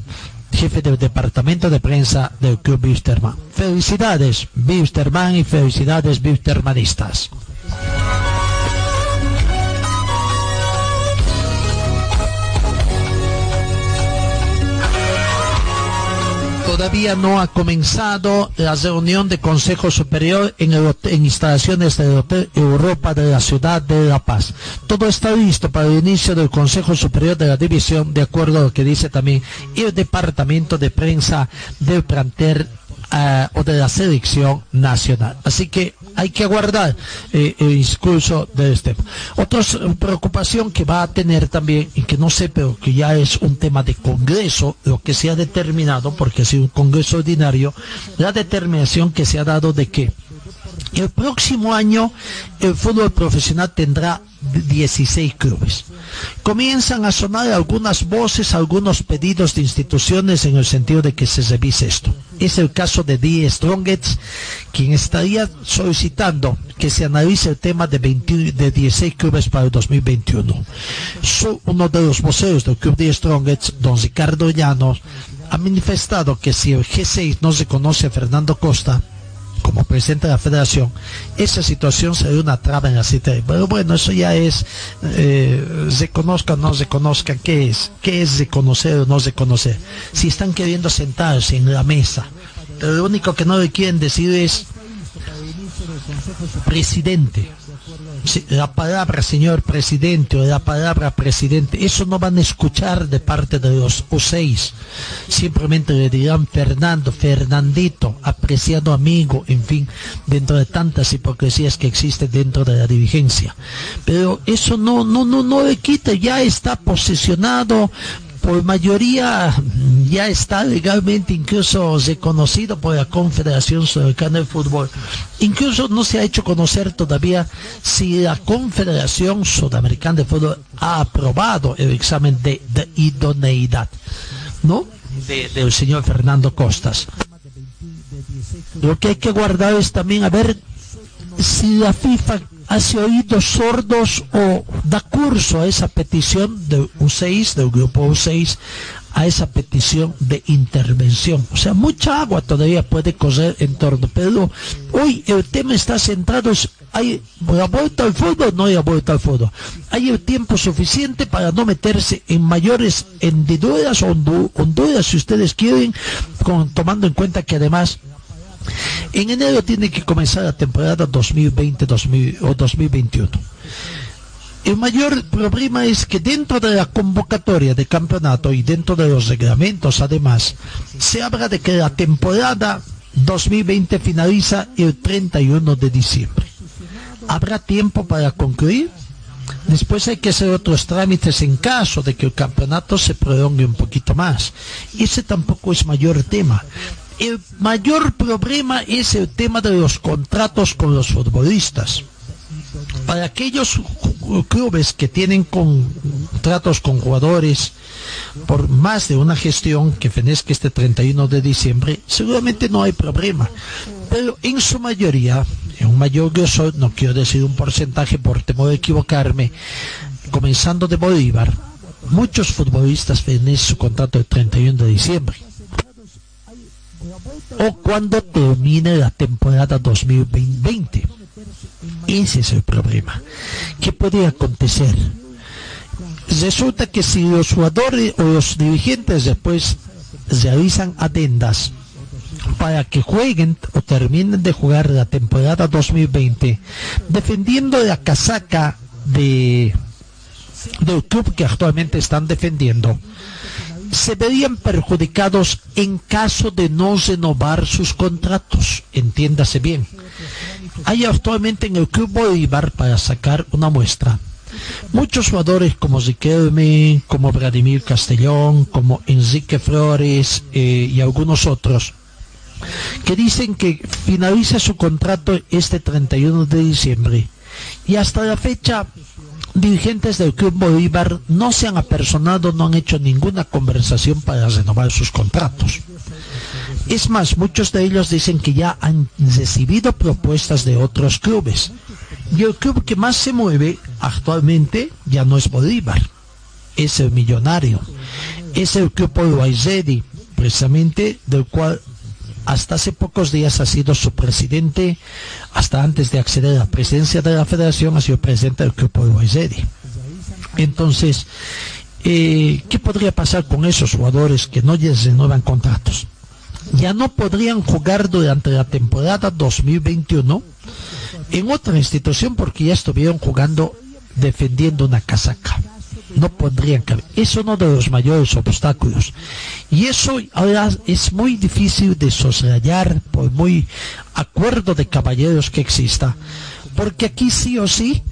[0.52, 3.36] jefe del departamento de prensa del Club Wisterman.
[3.52, 7.30] Felicidades, Wisterman, y felicidades, Wistermanistas.
[16.66, 22.50] Todavía no ha comenzado la reunión de Consejo Superior en, el en instalaciones del Hotel
[22.54, 24.54] Europa de la ciudad de La Paz.
[24.86, 28.62] Todo está listo para el inicio del Consejo Superior de la División, de acuerdo a
[28.62, 29.42] lo que dice también
[29.76, 31.48] el Departamento de Prensa
[31.78, 32.66] del planter
[33.12, 35.36] uh, o de la selección nacional.
[35.44, 36.96] Así que hay que aguardar
[37.32, 38.96] eh, el discurso de este.
[39.36, 39.60] Otra
[39.98, 43.56] preocupación que va a tener también, y que no sé, pero que ya es un
[43.56, 47.74] tema de Congreso, lo que se ha determinado, porque ha sido un Congreso ordinario,
[48.18, 50.12] la determinación que se ha dado de que
[50.94, 52.12] el próximo año
[52.60, 55.84] el fútbol profesional tendrá 16 clubes.
[56.42, 61.42] Comienzan a sonar algunas voces, algunos pedidos de instituciones en el sentido de que se
[61.42, 62.14] revise esto.
[62.40, 64.18] Es el caso de Die Strongets,
[64.72, 69.70] quien estaría solicitando que se analice el tema de, 20, de 16 clubes para el
[69.70, 70.64] 2021.
[71.66, 75.02] uno de los voceros del club Die Strongets, don Ricardo Llanos,
[75.50, 79.02] ha manifestado que si el G6 no se conoce a Fernando Costa,
[79.70, 80.90] como presidente de la federación,
[81.36, 83.32] esa situación sería una traba en la cita.
[83.46, 84.66] Pero bueno, eso ya es,
[85.02, 87.92] eh, se conozca o no se conozca, ¿qué es?
[88.02, 89.78] ¿Qué es reconocer o no reconocer?
[90.12, 92.26] Si están queriendo sentarse en la mesa,
[92.80, 94.66] lo único que no le quieren decir es
[96.64, 97.48] presidente
[98.48, 103.58] la palabra señor presidente o la palabra presidente, eso no van a escuchar de parte
[103.58, 104.72] de los U6.
[105.28, 109.88] Simplemente le dirán Fernando, Fernandito, apreciado amigo, en fin,
[110.26, 113.54] dentro de tantas hipocresías que existen dentro de la dirigencia.
[114.04, 117.90] Pero eso no, no, no, no le quita, ya está posicionado
[118.40, 119.54] por mayoría
[120.08, 124.90] ya está legalmente incluso reconocido por la Confederación Sudamericana de Fútbol.
[125.40, 127.46] Incluso no se ha hecho conocer todavía
[127.82, 132.60] si la Confederación Sudamericana de Fútbol ha aprobado el examen de,
[132.96, 133.88] idoneidad,
[134.62, 134.86] ¿no?
[135.26, 137.06] del señor Fernando Costas.
[138.80, 140.56] Lo que hay que guardar es también a ver
[141.42, 147.70] si la FIFA hace oídos sordos o da curso a esa petición de U6, del
[147.70, 148.58] grupo U6,
[149.12, 151.44] a esa petición de intervención.
[151.52, 154.50] O sea, mucha agua todavía puede correr en torno, pero
[154.92, 156.52] hoy el tema está centrado,
[156.92, 158.54] ¿hay la vuelta al fútbol?
[158.54, 159.50] No hay vuelta al fútbol.
[159.90, 164.08] Hay el tiempo suficiente para no meterse en mayores hendiduras o
[164.54, 165.92] honduras, si ustedes quieren,
[166.74, 167.98] tomando en cuenta que además
[169.12, 171.86] en enero tiene que comenzar la temporada 2020
[172.42, 173.28] o 2021.
[174.64, 179.28] El mayor problema es que dentro de la convocatoria de campeonato y dentro de los
[179.28, 180.54] reglamentos además,
[180.98, 182.82] se habla de que la temporada
[183.14, 186.46] 2020 finaliza el 31 de diciembre.
[187.26, 188.90] ¿Habrá tiempo para concluir?
[189.66, 193.74] Después hay que hacer otros trámites en caso de que el campeonato se prolongue un
[193.74, 194.52] poquito más.
[194.98, 196.62] Ese tampoco es mayor tema
[197.20, 202.02] el mayor problema es el tema de los contratos con los futbolistas.
[203.06, 203.80] para aquellos
[204.48, 207.72] clubes que tienen contratos con jugadores
[208.46, 213.50] por más de una gestión que fenezca este 31 de diciembre, seguramente no hay problema.
[214.08, 215.44] Pero en su mayoría,
[215.78, 219.52] en un mayor grueso, no quiero decir un porcentaje por temor de equivocarme,
[220.30, 221.52] comenzando de Bolívar,
[222.10, 225.49] muchos futbolistas fenecen su contrato el 31 de diciembre
[227.58, 231.06] o cuando termine la temporada 2020.
[232.06, 233.22] Ese es el problema.
[233.80, 234.94] ¿Qué puede acontecer?
[236.40, 239.76] Resulta que si los jugadores o los dirigentes después
[240.42, 241.72] realizan adendas
[242.58, 246.58] para que jueguen o terminen de jugar la temporada 2020
[247.08, 249.74] defendiendo la casaca de
[250.80, 252.98] del club que actualmente están defendiendo
[253.92, 258.82] se verían perjudicados en caso de no renovar sus contratos.
[258.92, 259.86] Entiéndase bien.
[260.84, 264.18] Hay actualmente en el Club Bolívar, para sacar una muestra,
[264.92, 271.94] muchos jugadores como Ziquelme, como Vladimir Castellón, como Enrique Flores eh, y algunos otros,
[273.04, 277.28] que dicen que finaliza su contrato este 31 de diciembre.
[277.86, 278.86] Y hasta la fecha
[279.54, 284.90] dirigentes del Club Bolívar no se han apersonado, no han hecho ninguna conversación para renovar
[284.90, 285.80] sus contratos.
[286.86, 291.72] Es más, muchos de ellos dicen que ya han recibido propuestas de otros clubes.
[292.36, 296.00] Y el club que más se mueve actualmente ya no es Bolívar,
[296.76, 297.80] es el Millonario,
[298.54, 300.02] es el Club Olwaizedi,
[300.36, 301.80] precisamente del cual
[302.44, 304.98] hasta hace pocos días ha sido su presidente,
[305.52, 308.90] hasta antes de acceder a la presidencia de la federación, ha sido presidente del Club
[308.98, 309.64] Olwaizedi.
[310.56, 311.26] Entonces,
[312.04, 316.06] eh, ¿qué podría pasar con esos jugadores que no les renuevan contratos?
[316.74, 320.42] Ya no podrían jugar durante la temporada 2021
[321.30, 323.74] en otra institución porque ya estuvieron jugando
[324.16, 325.58] defendiendo una casaca
[326.16, 327.04] no podrían caber.
[327.16, 329.12] Es uno de los mayores obstáculos.
[329.70, 333.66] Y eso ahora es muy difícil de soslayar por muy
[334.14, 336.16] acuerdo de caballeros que exista.
[336.74, 338.02] Porque aquí sí o sí,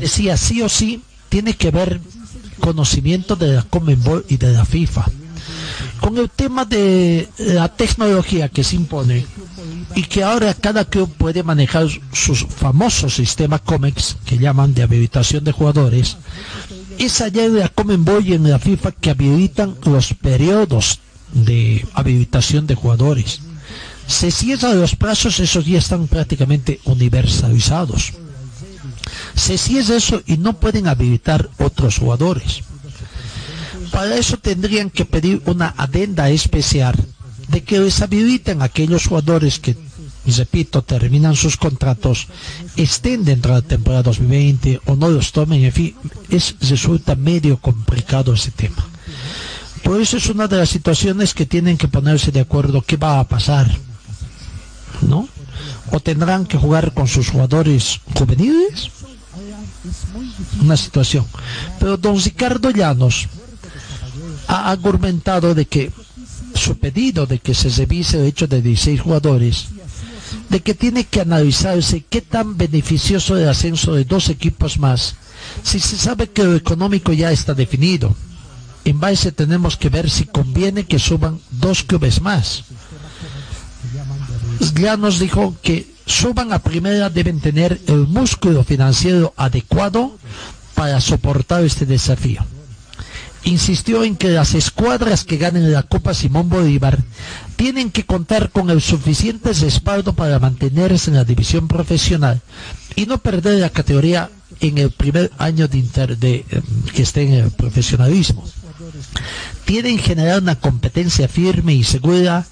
[0.00, 2.00] decía sí o sí, tiene que haber
[2.60, 5.06] conocimiento de la Comenbol y de la FIFA.
[6.04, 9.24] Con el tema de la tecnología que se impone,
[9.94, 15.44] y que ahora cada club puede manejar sus famosos sistemas COMEX que llaman de habilitación
[15.44, 16.18] de jugadores.
[16.98, 21.00] Es allá de la Comenboy en la FIFA que habilitan los periodos
[21.32, 23.40] de habilitación de jugadores.
[24.06, 28.12] Se cierran los plazos, esos ya están prácticamente universalizados.
[29.34, 32.62] Se cierra eso y no pueden habilitar otros jugadores.
[33.94, 36.96] Para eso tendrían que pedir una adenda especial
[37.46, 39.76] de que les habiliten aquellos jugadores que,
[40.26, 42.26] repito, terminan sus contratos,
[42.74, 45.94] estén dentro de la temporada 2020 o no los tomen, en fin,
[46.28, 48.84] es, resulta medio complicado ese tema.
[49.84, 53.20] Por eso es una de las situaciones que tienen que ponerse de acuerdo qué va
[53.20, 53.70] a pasar,
[55.02, 55.28] ¿no?
[55.92, 58.90] O tendrán que jugar con sus jugadores juveniles,
[60.60, 61.24] una situación.
[61.78, 63.28] Pero don Ricardo Llanos
[64.48, 65.90] ha argumentado de que
[66.54, 69.66] su pedido de que se revise el hecho de 16 jugadores,
[70.48, 75.16] de que tiene que analizarse qué tan beneficioso el ascenso de dos equipos más,
[75.62, 78.14] si se sabe que lo económico ya está definido.
[78.84, 82.64] En base tenemos que ver si conviene que suban dos clubes más.
[84.74, 90.18] Ya nos dijo que suban a primera deben tener el músculo financiero adecuado
[90.74, 92.44] para soportar este desafío
[93.44, 96.98] insistió en que las escuadras que ganen la Copa Simón Bolívar
[97.56, 102.40] tienen que contar con el suficiente respaldo para mantenerse en la división profesional
[102.96, 104.30] y no perder la categoría
[104.60, 106.62] en el primer año de, em,
[106.94, 108.44] que esté en el profesionalismo.
[109.64, 112.46] Tienen generar una competencia firme y segura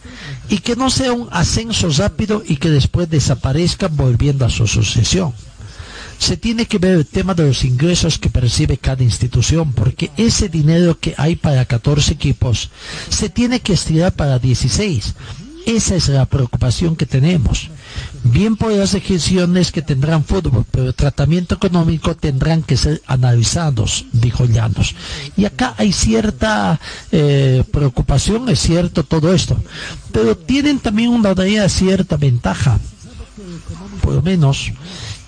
[0.49, 5.35] y que no sea un ascenso rápido y que después desaparezcan volviendo a su sucesión
[6.23, 10.49] se tiene que ver el tema de los ingresos que percibe cada institución, porque ese
[10.49, 12.71] dinero que hay para 14 equipos
[13.09, 15.15] se tiene que estirar para 16.
[15.67, 17.71] Esa es la preocupación que tenemos.
[18.23, 24.05] Bien por las decisiones que tendrán fútbol, pero el tratamiento económico tendrán que ser analizados,
[24.13, 24.95] dijo Llanos.
[25.37, 26.79] Y acá hay cierta
[27.11, 29.57] eh, preocupación, es cierto todo esto,
[30.13, 31.35] pero tienen también una
[31.69, 32.79] cierta ventaja,
[34.03, 34.73] por lo menos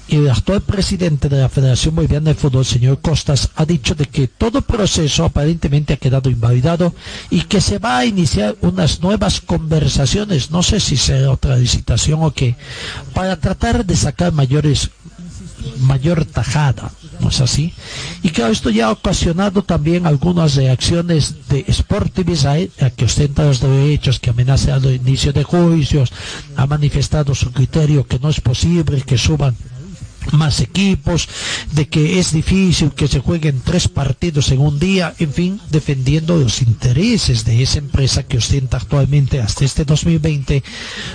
[0.09, 4.28] el actual presidente de la Federación Boliviana de Fútbol, señor Costas, ha dicho de que
[4.28, 6.94] todo proceso aparentemente ha quedado invalidado
[7.30, 12.22] y que se va a iniciar unas nuevas conversaciones, no sé si será otra licitación
[12.22, 12.57] o qué,
[13.12, 14.90] para tratar de sacar mayores
[15.80, 17.72] mayor tajada, ¿no es así?
[18.22, 24.20] Y claro, esto ya ha ocasionado también algunas reacciones de Sportivisai, que ostenta los derechos,
[24.20, 26.12] que amenaza el inicio de juicios,
[26.57, 29.57] ha manifestado su criterio que no es posible que suban
[30.33, 31.29] más equipos,
[31.72, 36.37] de que es difícil que se jueguen tres partidos en un día, en fin, defendiendo
[36.37, 40.62] los intereses de esa empresa que ostenta actualmente hasta este 2020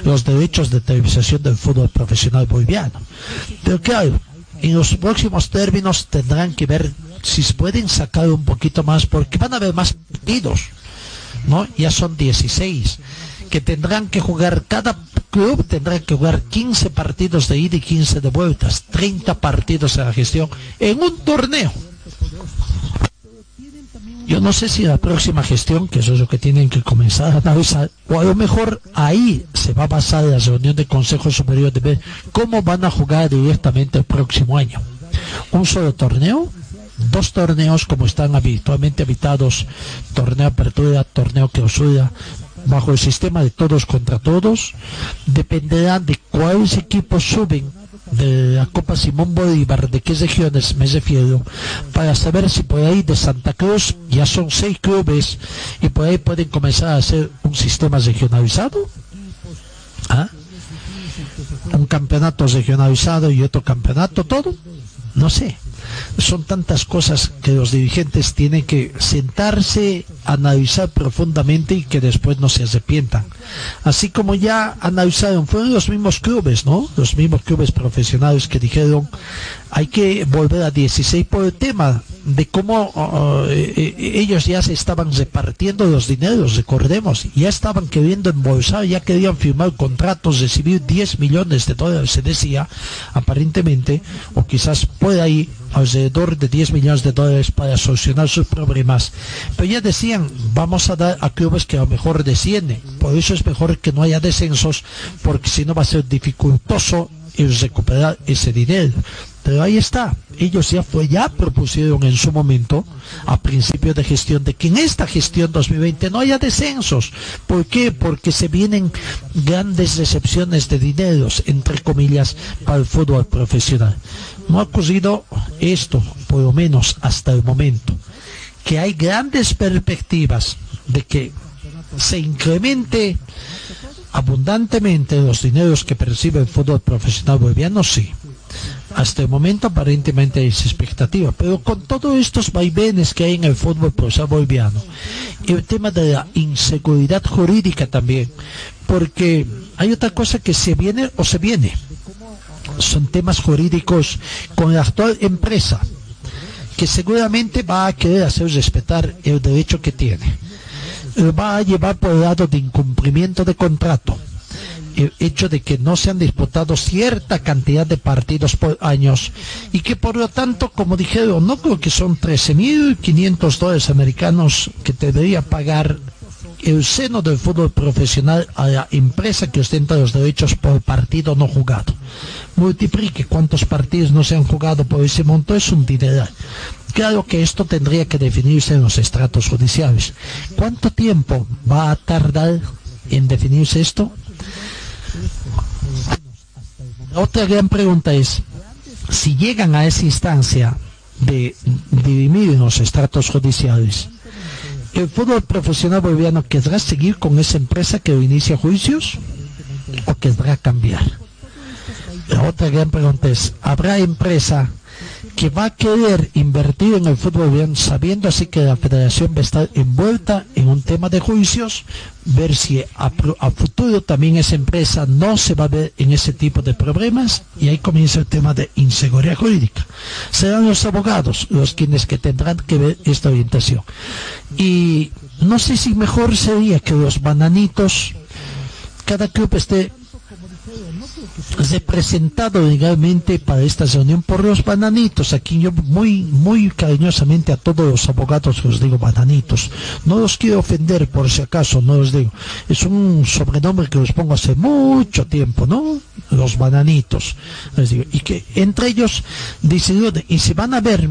[0.04, 3.00] los derechos de televisación del fútbol profesional boliviano.
[3.64, 4.20] Pero claro,
[4.62, 6.92] en los próximos términos tendrán que ver
[7.22, 10.62] si pueden sacar un poquito más, porque van a haber más partidos,
[11.48, 11.68] ¿no?
[11.78, 13.00] Ya son 16,
[13.50, 14.98] que tendrán que jugar, cada
[15.32, 20.06] club tendrá que jugar 15 partidos de ida y 15 de vueltas, 30 partidos en
[20.06, 21.72] la gestión, en un torneo.
[24.30, 27.34] Yo no sé si la próxima gestión, que eso es lo que tienen que comenzar
[27.34, 31.32] a analizar, o a lo mejor ahí se va a basar la reunión del Consejo
[31.32, 32.00] Superior de ver
[32.32, 34.80] cómo van a jugar directamente el próximo año.
[35.52, 36.48] Un solo torneo,
[37.12, 39.66] dos torneos como están habitualmente habitados,
[40.14, 42.12] torneo apertura, torneo clausura,
[42.66, 44.74] bajo el sistema de todos contra todos,
[45.26, 47.72] dependerá de cuáles equipos suben
[48.12, 51.44] de la Copa Simón Bolívar, de qué regiones me refiero,
[51.94, 55.38] para saber si por ahí de Santa Cruz ya son seis clubes
[55.82, 58.90] y por ahí pueden comenzar a hacer un sistema regionalizado.
[60.10, 60.28] ¿Ah?
[61.74, 64.56] Un campeonato regionalizado y otro campeonato, todo.
[65.14, 65.58] No sé
[66.18, 72.50] son tantas cosas que los dirigentes tienen que sentarse, analizar profundamente y que después no
[72.50, 73.26] se arrepientan.
[73.84, 76.90] Así como ya analizaron, fueron los mismos clubes, ¿no?
[76.96, 79.10] Los mismos clubes profesionales que dijeron,
[79.72, 84.62] hay que volver a 16 por el tema de cómo uh, eh, eh, ellos ya
[84.62, 90.86] se estaban repartiendo los dineros, recordemos, ya estaban queriendo embolsar, ya querían firmar contratos, recibir
[90.86, 92.68] 10 millones de dólares, se decía,
[93.14, 94.02] aparentemente,
[94.36, 95.50] o quizás por ahí
[95.80, 99.12] alrededor de 10 millones de dólares para solucionar sus problemas.
[99.56, 103.34] Pero ya decían, vamos a dar a clubes que a lo mejor descienden, por eso
[103.34, 104.84] es mejor que no haya descensos,
[105.22, 107.10] porque si no va a ser dificultoso
[107.48, 108.94] recuperar ese dinero.
[109.44, 112.86] Pero ahí está, ellos ya fue, ya propusieron en su momento,
[113.26, 117.12] a principio de gestión, de que en esta gestión 2020 no haya descensos.
[117.48, 117.92] ¿Por qué?
[117.92, 118.92] Porque se vienen
[119.34, 123.96] grandes recepciones de dineros, entre comillas, para el fútbol profesional.
[124.50, 125.26] No ha ocurrido
[125.60, 127.96] esto, por lo menos hasta el momento,
[128.64, 131.32] que hay grandes perspectivas de que
[131.98, 133.18] se incremente
[134.12, 138.12] abundantemente los dineros que percibe el fútbol profesional boliviano, sí.
[138.96, 143.56] Hasta el momento aparentemente hay expectativa, pero con todos estos vaivenes que hay en el
[143.56, 144.82] fútbol profesional boliviano,
[145.46, 148.32] el tema de la inseguridad jurídica también,
[148.88, 149.46] porque
[149.78, 151.74] hay otra cosa que se viene o se viene,
[152.78, 154.20] son temas jurídicos
[154.56, 155.80] con la actual empresa,
[156.78, 160.38] que seguramente va a querer hacer respetar el derecho que tiene.
[161.38, 164.18] Va a llevar por el lado de incumplimiento de contrato.
[164.96, 169.32] El hecho de que no se han disputado cierta cantidad de partidos por años
[169.72, 174.94] y que por lo tanto, como dijeron, no creo que son 13.500 dólares americanos que
[174.94, 175.98] debería pagar
[176.64, 181.48] el seno del fútbol profesional a la empresa que ostenta los derechos por partido no
[181.48, 181.94] jugado.
[182.56, 186.30] Multiplique cuántos partidos no se han jugado por ese monto, es un dineral.
[186.94, 190.14] Claro que esto tendría que definirse en los estratos judiciales.
[190.56, 192.60] ¿Cuánto tiempo va a tardar
[193.10, 194.12] en definirse esto?
[197.16, 198.42] Otra gran pregunta es,
[199.10, 200.78] si llegan a esa instancia
[201.20, 201.56] de
[201.92, 204.10] dirimir en los estratos judiciales,
[204.94, 209.18] ¿el fútbol profesional boliviano querrá seguir con esa empresa que inicia juicios
[210.06, 211.04] o querrá cambiar?
[212.28, 214.70] La otra gran pregunta es, ¿habrá empresa
[215.40, 219.38] que va a querer invertir en el fútbol bien, sabiendo así que la federación va
[219.38, 221.86] a estar envuelta en un tema de juicios,
[222.26, 223.10] ver si a,
[223.52, 227.70] futuro también esa empresa no se va a ver en ese tipo de problemas y
[227.70, 229.88] ahí comienza el tema de inseguridad jurídica.
[230.30, 233.84] Serán los abogados los quienes que tendrán que ver esta orientación.
[234.58, 238.14] Y no sé si mejor sería que los bananitos,
[239.06, 239.94] cada club esté
[241.70, 245.34] representado legalmente para esta reunión por los bananitos.
[245.34, 249.72] Aquí yo muy, muy cariñosamente a todos los abogados los digo bananitos.
[250.06, 252.32] No los quiero ofender por si acaso, no los digo.
[252.68, 256.00] Es un sobrenombre que los pongo hace mucho tiempo, ¿no?
[256.32, 257.36] Los bananitos.
[257.76, 258.04] Les digo.
[258.12, 259.24] Y que entre ellos
[259.62, 261.10] decidieron, y si van a ver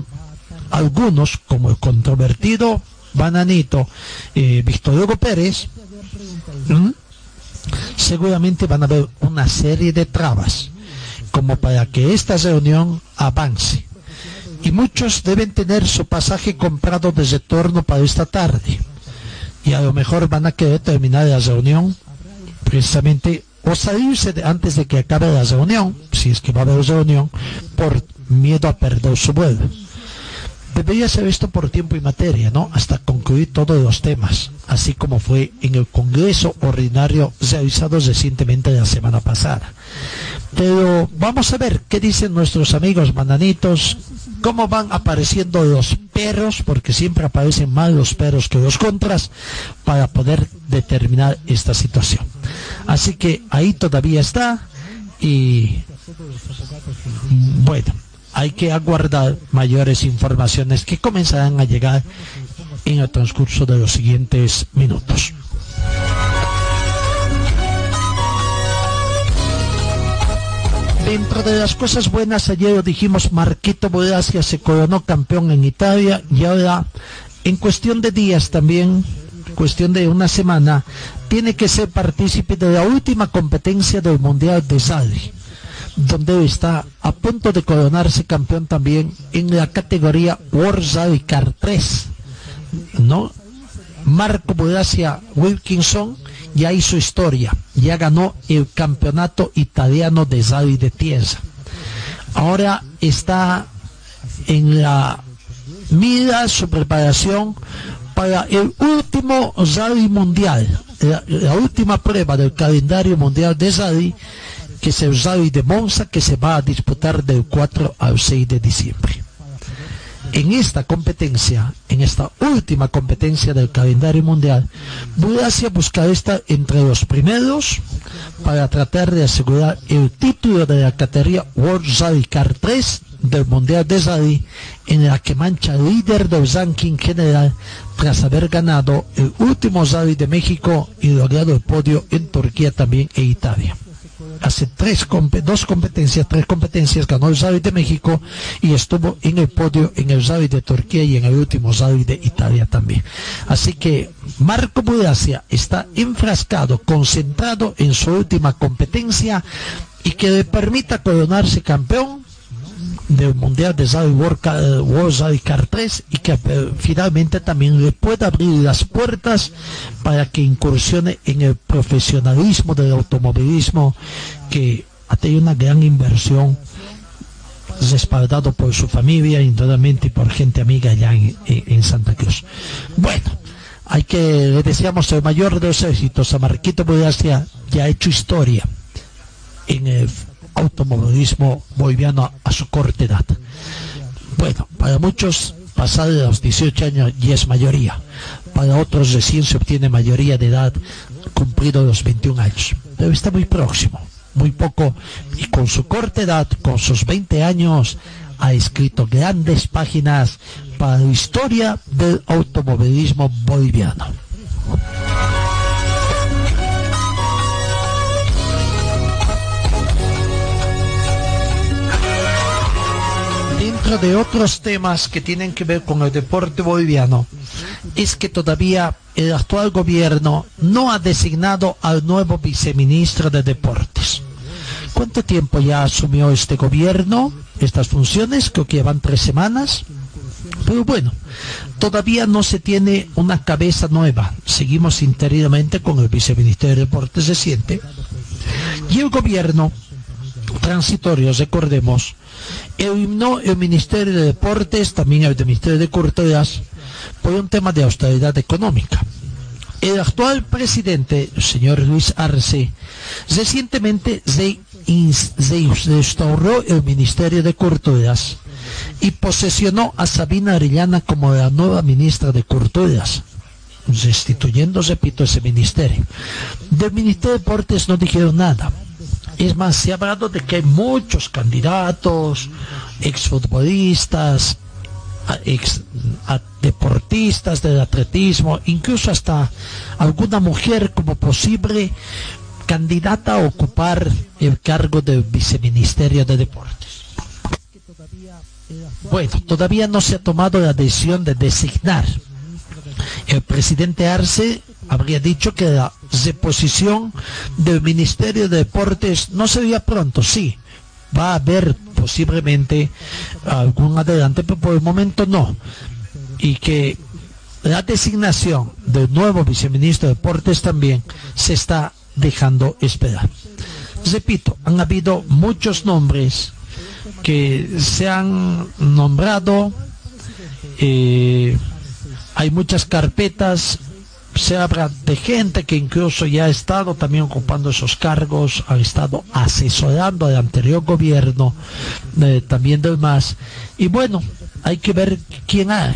[0.70, 2.82] algunos, como el controvertido
[3.14, 3.88] bananito
[4.34, 5.68] eh, Víctor Hugo Pérez,
[7.96, 10.70] seguramente van a haber una serie de trabas
[11.30, 13.86] como para que esta reunión avance.
[14.62, 18.80] Y muchos deben tener su pasaje comprado de retorno para esta tarde.
[19.64, 21.94] Y a lo mejor van a querer terminar la reunión
[22.64, 26.84] precisamente o salirse antes de que acabe la reunión, si es que va a haber
[26.84, 27.30] reunión,
[27.76, 29.60] por miedo a perder su vuelo
[30.78, 32.70] debería ser esto por tiempo y materia, ¿no?
[32.72, 38.86] Hasta concluir todos los temas, así como fue en el Congreso Ordinario realizado recientemente la
[38.86, 39.72] semana pasada.
[40.54, 43.98] Pero vamos a ver qué dicen nuestros amigos bananitos,
[44.40, 49.32] cómo van apareciendo los perros, porque siempre aparecen más los perros que los contras,
[49.84, 52.24] para poder determinar esta situación.
[52.86, 54.68] Así que ahí todavía está
[55.20, 55.82] y
[57.64, 57.92] bueno
[58.32, 62.02] hay que aguardar mayores informaciones que comenzarán a llegar
[62.84, 65.34] en el transcurso de los siguientes minutos.
[71.04, 76.22] Dentro de las cosas buenas, ayer lo dijimos, Marquito Bodacia se coronó campeón en Italia
[76.30, 76.84] y ahora,
[77.44, 79.04] en cuestión de días también,
[79.54, 80.84] cuestión de una semana,
[81.28, 85.32] tiene que ser partícipe de la última competencia del Mundial de Sali
[86.06, 92.06] donde está a punto de coronarse campeón también en la categoría World Car 3.
[93.00, 93.32] ¿no?
[94.04, 96.16] Marco Bodacia Wilkinson
[96.54, 101.40] ya hizo historia, ya ganó el campeonato italiano de Rally de Tiesa.
[102.34, 103.66] Ahora está
[104.46, 105.22] en la
[105.90, 107.54] mira su preparación
[108.14, 110.66] para el último rally mundial,
[111.00, 114.14] la, la última prueba del calendario mundial de rally
[114.80, 118.60] que se y de Monza que se va a disputar del 4 al 6 de
[118.60, 119.24] diciembre.
[120.32, 124.68] En esta competencia, en esta última competencia del calendario mundial,
[125.16, 127.80] Bulasia busca estar entre los primeros
[128.44, 133.88] para tratar de asegurar el título de la categoría World Rally Car 3 del Mundial
[133.88, 134.44] de Rally,
[134.86, 137.54] en la que mancha líder del ranking general
[137.96, 143.08] tras haber ganado el último Rally de México y logrado el podio en Turquía también
[143.14, 143.76] e Italia
[144.42, 145.06] hace tres,
[145.44, 148.20] dos competencias, tres competencias, ganó el Rally de México
[148.60, 152.04] y estuvo en el podio en el Rally de Turquía y en el último Rally
[152.04, 153.02] de Italia también.
[153.46, 159.44] Así que Marco Budacia está enfrascado, concentrado en su última competencia
[160.04, 162.27] y que le permita coronarse campeón
[163.08, 168.62] del Mundial de World, Rally Car 3 y que eh, finalmente también le pueda abrir
[168.62, 169.52] las puertas
[170.02, 173.96] para que incursione en el profesionalismo del automovilismo
[174.50, 176.56] que ha tenido una gran inversión
[177.90, 182.44] respaldado por su familia y y por gente amiga allá en, Santa Cruz.
[182.96, 183.30] Bueno,
[183.86, 188.10] hay que le deseamos el mayor de los éxitos a Marquito Budacia, ya ha hecho
[188.10, 188.64] historia
[189.66, 190.08] en el
[190.58, 193.24] automovilismo boliviano a su corta edad.
[194.36, 197.98] Bueno, para muchos pasar de los 18 años ya es mayoría.
[198.54, 200.72] Para otros recién se obtiene mayoría de edad
[201.34, 202.74] cumplido los 21 años.
[202.96, 204.00] Pero está muy próximo,
[204.34, 204.94] muy poco.
[205.36, 207.98] Y con su corta edad, con sus 20 años,
[208.38, 210.38] ha escrito grandes páginas
[210.78, 214.06] para la historia del automovilismo boliviano.
[223.96, 227.26] De otros temas que tienen que ver con el deporte boliviano
[227.94, 234.20] es que todavía el actual gobierno no ha designado al nuevo viceministro de deportes.
[234.92, 238.50] ¿Cuánto tiempo ya asumió este gobierno estas funciones?
[238.50, 239.84] Creo que llevan tres semanas.
[240.66, 241.12] Pero bueno,
[241.78, 244.34] todavía no se tiene una cabeza nueva.
[244.44, 247.80] Seguimos interinamente con el viceministro de Deportes reciente.
[248.90, 249.72] Y el gobierno
[250.60, 252.16] transitorio, recordemos,
[252.78, 256.62] eliminó el Ministerio de Deportes, también el Ministerio de Culturas,
[257.22, 259.04] por un tema de austeridad económica.
[259.80, 262.72] El actual presidente, el señor Luis Arce,
[263.36, 268.38] recientemente se, instauró el Ministerio de Culturas
[269.00, 273.22] y posesionó a Sabina Arellana como la nueva ministra de Culturas,
[273.86, 276.04] restituyendo, repito, ese ministerio.
[276.70, 278.72] Del Ministerio de Deportes no dijeron nada
[279.38, 282.50] Es más, se ha hablado de que hay muchos candidatos,
[283.00, 284.58] exfutbolistas,
[285.44, 285.82] ex
[286.60, 289.50] deportistas del atletismo, incluso hasta
[289.98, 291.92] alguna mujer como posible
[292.66, 294.10] candidata a ocupar
[294.40, 296.88] el cargo del viceministerio de deportes.
[299.10, 302.04] Bueno, todavía no se ha tomado la decisión de designar.
[303.26, 305.92] El presidente Arce habría dicho que la
[306.24, 307.12] reposición
[307.56, 310.56] del Ministerio de Deportes no sería pronto, sí,
[311.16, 312.90] va a haber posiblemente
[313.44, 315.56] algún adelante, pero por el momento no.
[316.38, 316.96] Y que
[317.62, 321.02] la designación del nuevo viceministro de Deportes también
[321.34, 323.28] se está dejando esperar.
[324.12, 326.52] Repito, han habido muchos nombres
[327.22, 329.72] que se han nombrado,
[330.78, 331.56] eh,
[332.34, 333.78] hay muchas carpetas
[334.38, 339.24] se habla de gente que incluso ya ha estado también ocupando esos cargos, ha estado
[339.32, 341.54] asesorando al anterior gobierno,
[342.20, 343.36] eh, también del MAS.
[343.76, 344.22] Y bueno,
[344.62, 345.94] hay que ver quién hay,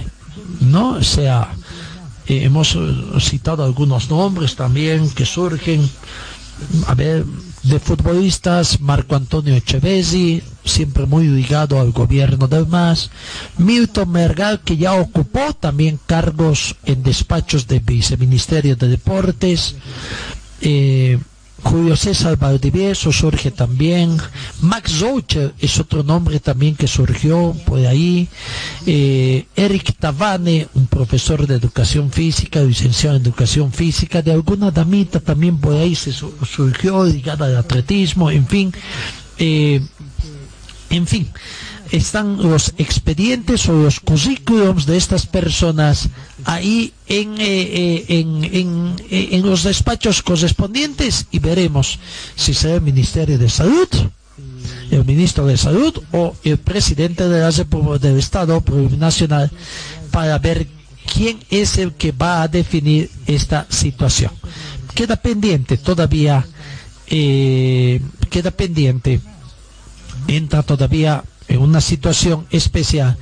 [0.60, 0.90] ¿no?
[0.94, 1.54] O sea,
[2.26, 2.76] eh, hemos
[3.20, 5.88] citado algunos nombres también que surgen.
[6.86, 7.24] A ver,
[7.62, 13.10] de futbolistas, Marco Antonio Echevesi, siempre muy ligado al gobierno del MAS,
[13.58, 19.76] Milton Mergal, que ya ocupó también cargos en despachos de viceministerio de deportes,
[20.60, 21.18] eh,
[21.62, 24.18] Julio César Valdivieso surge también.
[24.60, 28.28] Max Zoucher es otro nombre también que surgió por ahí.
[28.86, 34.22] Eh, Eric Tavane, un profesor de educación física, licenciado en educación física.
[34.22, 38.72] De alguna damita también por ahí se surgió ligada al atletismo, en fin.
[39.38, 39.80] Eh,
[40.90, 41.28] en fin
[41.92, 46.08] están los expedientes o los currículums de estas personas
[46.44, 51.98] ahí en, eh, eh, eh, en, los despachos correspondientes y veremos
[52.34, 53.88] si será el Ministerio de Salud,
[54.90, 58.64] el ministro de Salud o el presidente de la República del Estado
[58.96, 59.50] Nacional
[60.10, 60.66] para ver
[61.12, 64.32] quién es el que va a definir esta situación.
[64.94, 66.46] Queda pendiente todavía,
[67.06, 69.20] queda pendiente,
[70.26, 73.16] entra todavía en una situación especial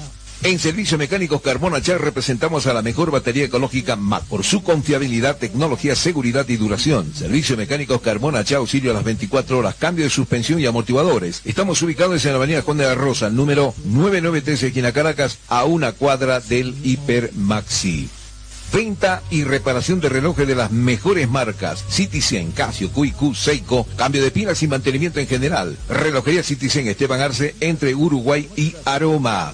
[0.43, 5.37] En Servicio Mecánicos Carbona Char representamos a la mejor batería ecológica MAC por su confiabilidad,
[5.37, 7.13] tecnología, seguridad y duración.
[7.13, 11.41] Servicio Mecánicos Carbona Char auxilio a las 24 horas, cambio de suspensión y amortiguadores.
[11.45, 15.91] Estamos ubicados en la avenida Juan de la Rosa, número 993, esquina Caracas, a una
[15.91, 18.09] cuadra del Hiper Maxi.
[18.73, 21.85] Venta y reparación de relojes de las mejores marcas.
[21.87, 23.85] Citizen, Casio, QQ, Seiko.
[23.95, 25.77] Cambio de pilas y mantenimiento en general.
[25.87, 29.53] Relojería Citizen Esteban Arce entre Uruguay y Aroma.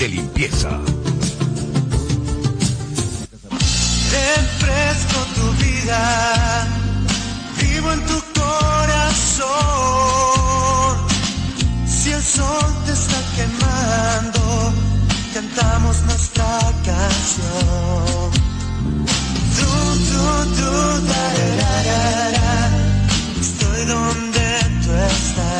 [0.00, 0.70] De limpieza.
[4.18, 6.66] Refresco tu vida,
[7.60, 9.50] vivo en tu corazón.
[11.86, 14.72] Si el sol te está quemando,
[15.34, 16.58] cantamos nuestra
[16.88, 18.30] canción.
[19.56, 19.70] Tú,
[20.08, 20.24] tú,
[20.56, 20.72] tú,
[21.10, 21.26] da,
[23.38, 24.46] estoy donde
[24.82, 25.59] tú estás.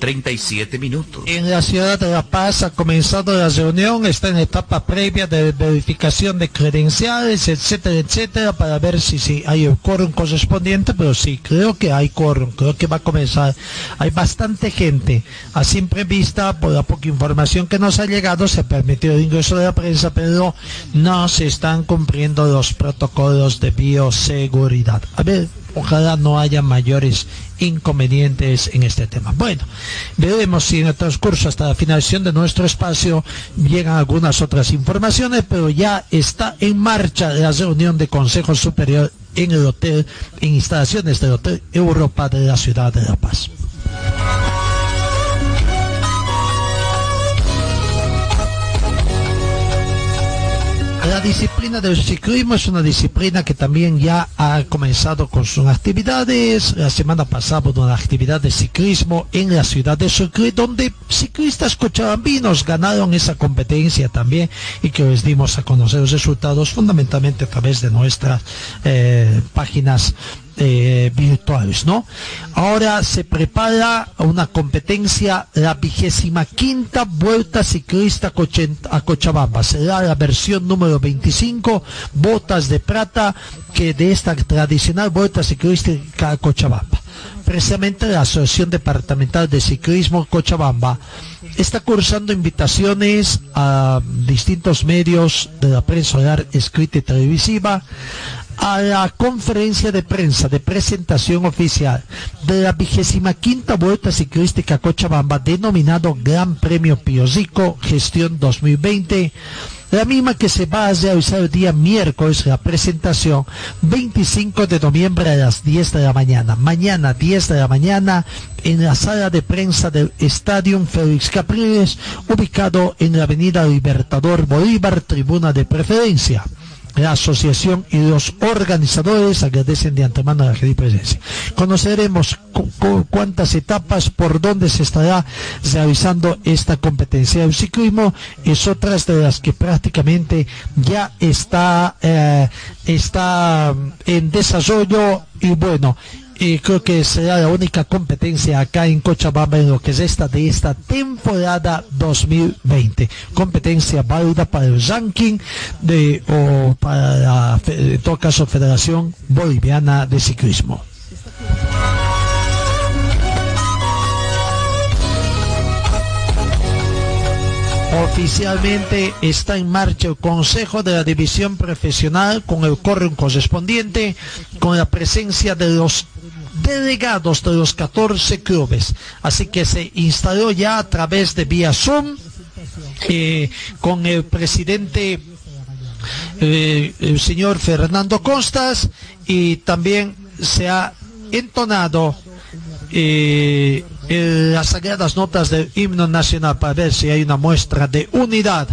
[0.00, 1.22] 37 minutos.
[1.26, 5.52] En la ciudad de La Paz ha comenzado la reunión, está en etapa previa de
[5.52, 11.38] verificación de credenciales, etcétera, etcétera, para ver si, si hay el quórum correspondiente, pero sí,
[11.42, 13.54] creo que hay quórum, creo que va a comenzar.
[13.98, 15.22] Hay bastante gente.
[15.52, 19.56] A simple vista, por la poca información que nos ha llegado, se permitió el ingreso
[19.56, 20.54] de la prensa, pero
[20.94, 25.02] no se están cumpliendo los protocolos de bioseguridad.
[25.14, 27.26] A ver, ojalá no haya mayores
[27.60, 29.32] inconvenientes en este tema.
[29.36, 29.62] Bueno,
[30.16, 33.24] veremos si en el transcurso hasta la finalización de nuestro espacio
[33.56, 39.52] llegan algunas otras informaciones, pero ya está en marcha la reunión de Consejo Superior en
[39.52, 40.06] el hotel,
[40.40, 43.50] en instalaciones del Hotel Europa de la ciudad de La Paz.
[51.08, 56.76] La disciplina del ciclismo es una disciplina que también ya ha comenzado con sus actividades.
[56.76, 61.74] La semana pasada hubo una actividad de ciclismo en la ciudad de Sucre, donde ciclistas
[61.74, 64.50] cochabambinos ganaron esa competencia también
[64.82, 68.42] y que les dimos a conocer los resultados fundamentalmente a través de nuestras
[68.84, 70.14] eh, páginas
[70.62, 72.04] eh, virtuales, ¿no?
[72.52, 78.30] Ahora se prepara una competencia, la vigésima quinta Vuelta Ciclista
[78.90, 79.62] a Cochabamba.
[79.62, 81.82] Será la versión número 25,
[82.12, 83.34] botas de plata,
[83.72, 87.00] que de esta tradicional Vuelta Ciclística a Cochabamba.
[87.46, 90.98] Precisamente la Asociación Departamental de Ciclismo Cochabamba
[91.56, 97.82] está cursando invitaciones a distintos medios de la prensa oral, escrita y televisiva
[98.60, 102.04] a la conferencia de prensa de presentación oficial
[102.46, 109.32] de la vigésima quinta Vuelta Ciclística Cochabamba denominado Gran Premio Piosico Gestión 2020
[109.90, 113.44] la misma que se va a realizar el día miércoles, la presentación
[113.82, 116.54] 25 de noviembre a las 10 de la mañana.
[116.54, 118.24] Mañana 10 de la mañana
[118.62, 125.00] en la sala de prensa del Estadio Félix Capriles, ubicado en la avenida Libertador Bolívar,
[125.00, 126.44] tribuna de preferencia.
[126.96, 131.20] La asociación y los organizadores agradecen de antemano la presencia.
[131.54, 135.24] Conoceremos cu- cu- cuántas etapas, por dónde se estará
[135.72, 137.44] realizando esta competencia.
[137.44, 138.12] El ciclismo
[138.44, 140.46] es otra de las que prácticamente
[140.76, 142.48] ya está, eh,
[142.86, 145.96] está mm, en desarrollo y bueno,
[146.40, 150.26] y creo que será la única competencia acá en Cochabamba en lo que es esta
[150.26, 153.10] de esta temporada 2020.
[153.34, 155.38] Competencia válida para el ranking
[155.82, 160.82] de o para la, en todo Federación Boliviana de Ciclismo.
[167.92, 174.14] Oficialmente está en marcha el Consejo de la División Profesional con el quórum correspondiente,
[174.60, 176.06] con la presencia de los
[176.62, 178.94] delegados de los 14 clubes.
[179.22, 182.16] Así que se instaló ya a través de vía Zoom
[183.08, 183.50] eh,
[183.80, 185.18] con el presidente
[186.40, 188.88] eh, el señor Fernando Costas
[189.26, 190.92] y también se ha
[191.32, 192.14] entonado
[192.92, 198.68] eh, las sagradas notas del himno nacional para ver si hay una muestra de unidad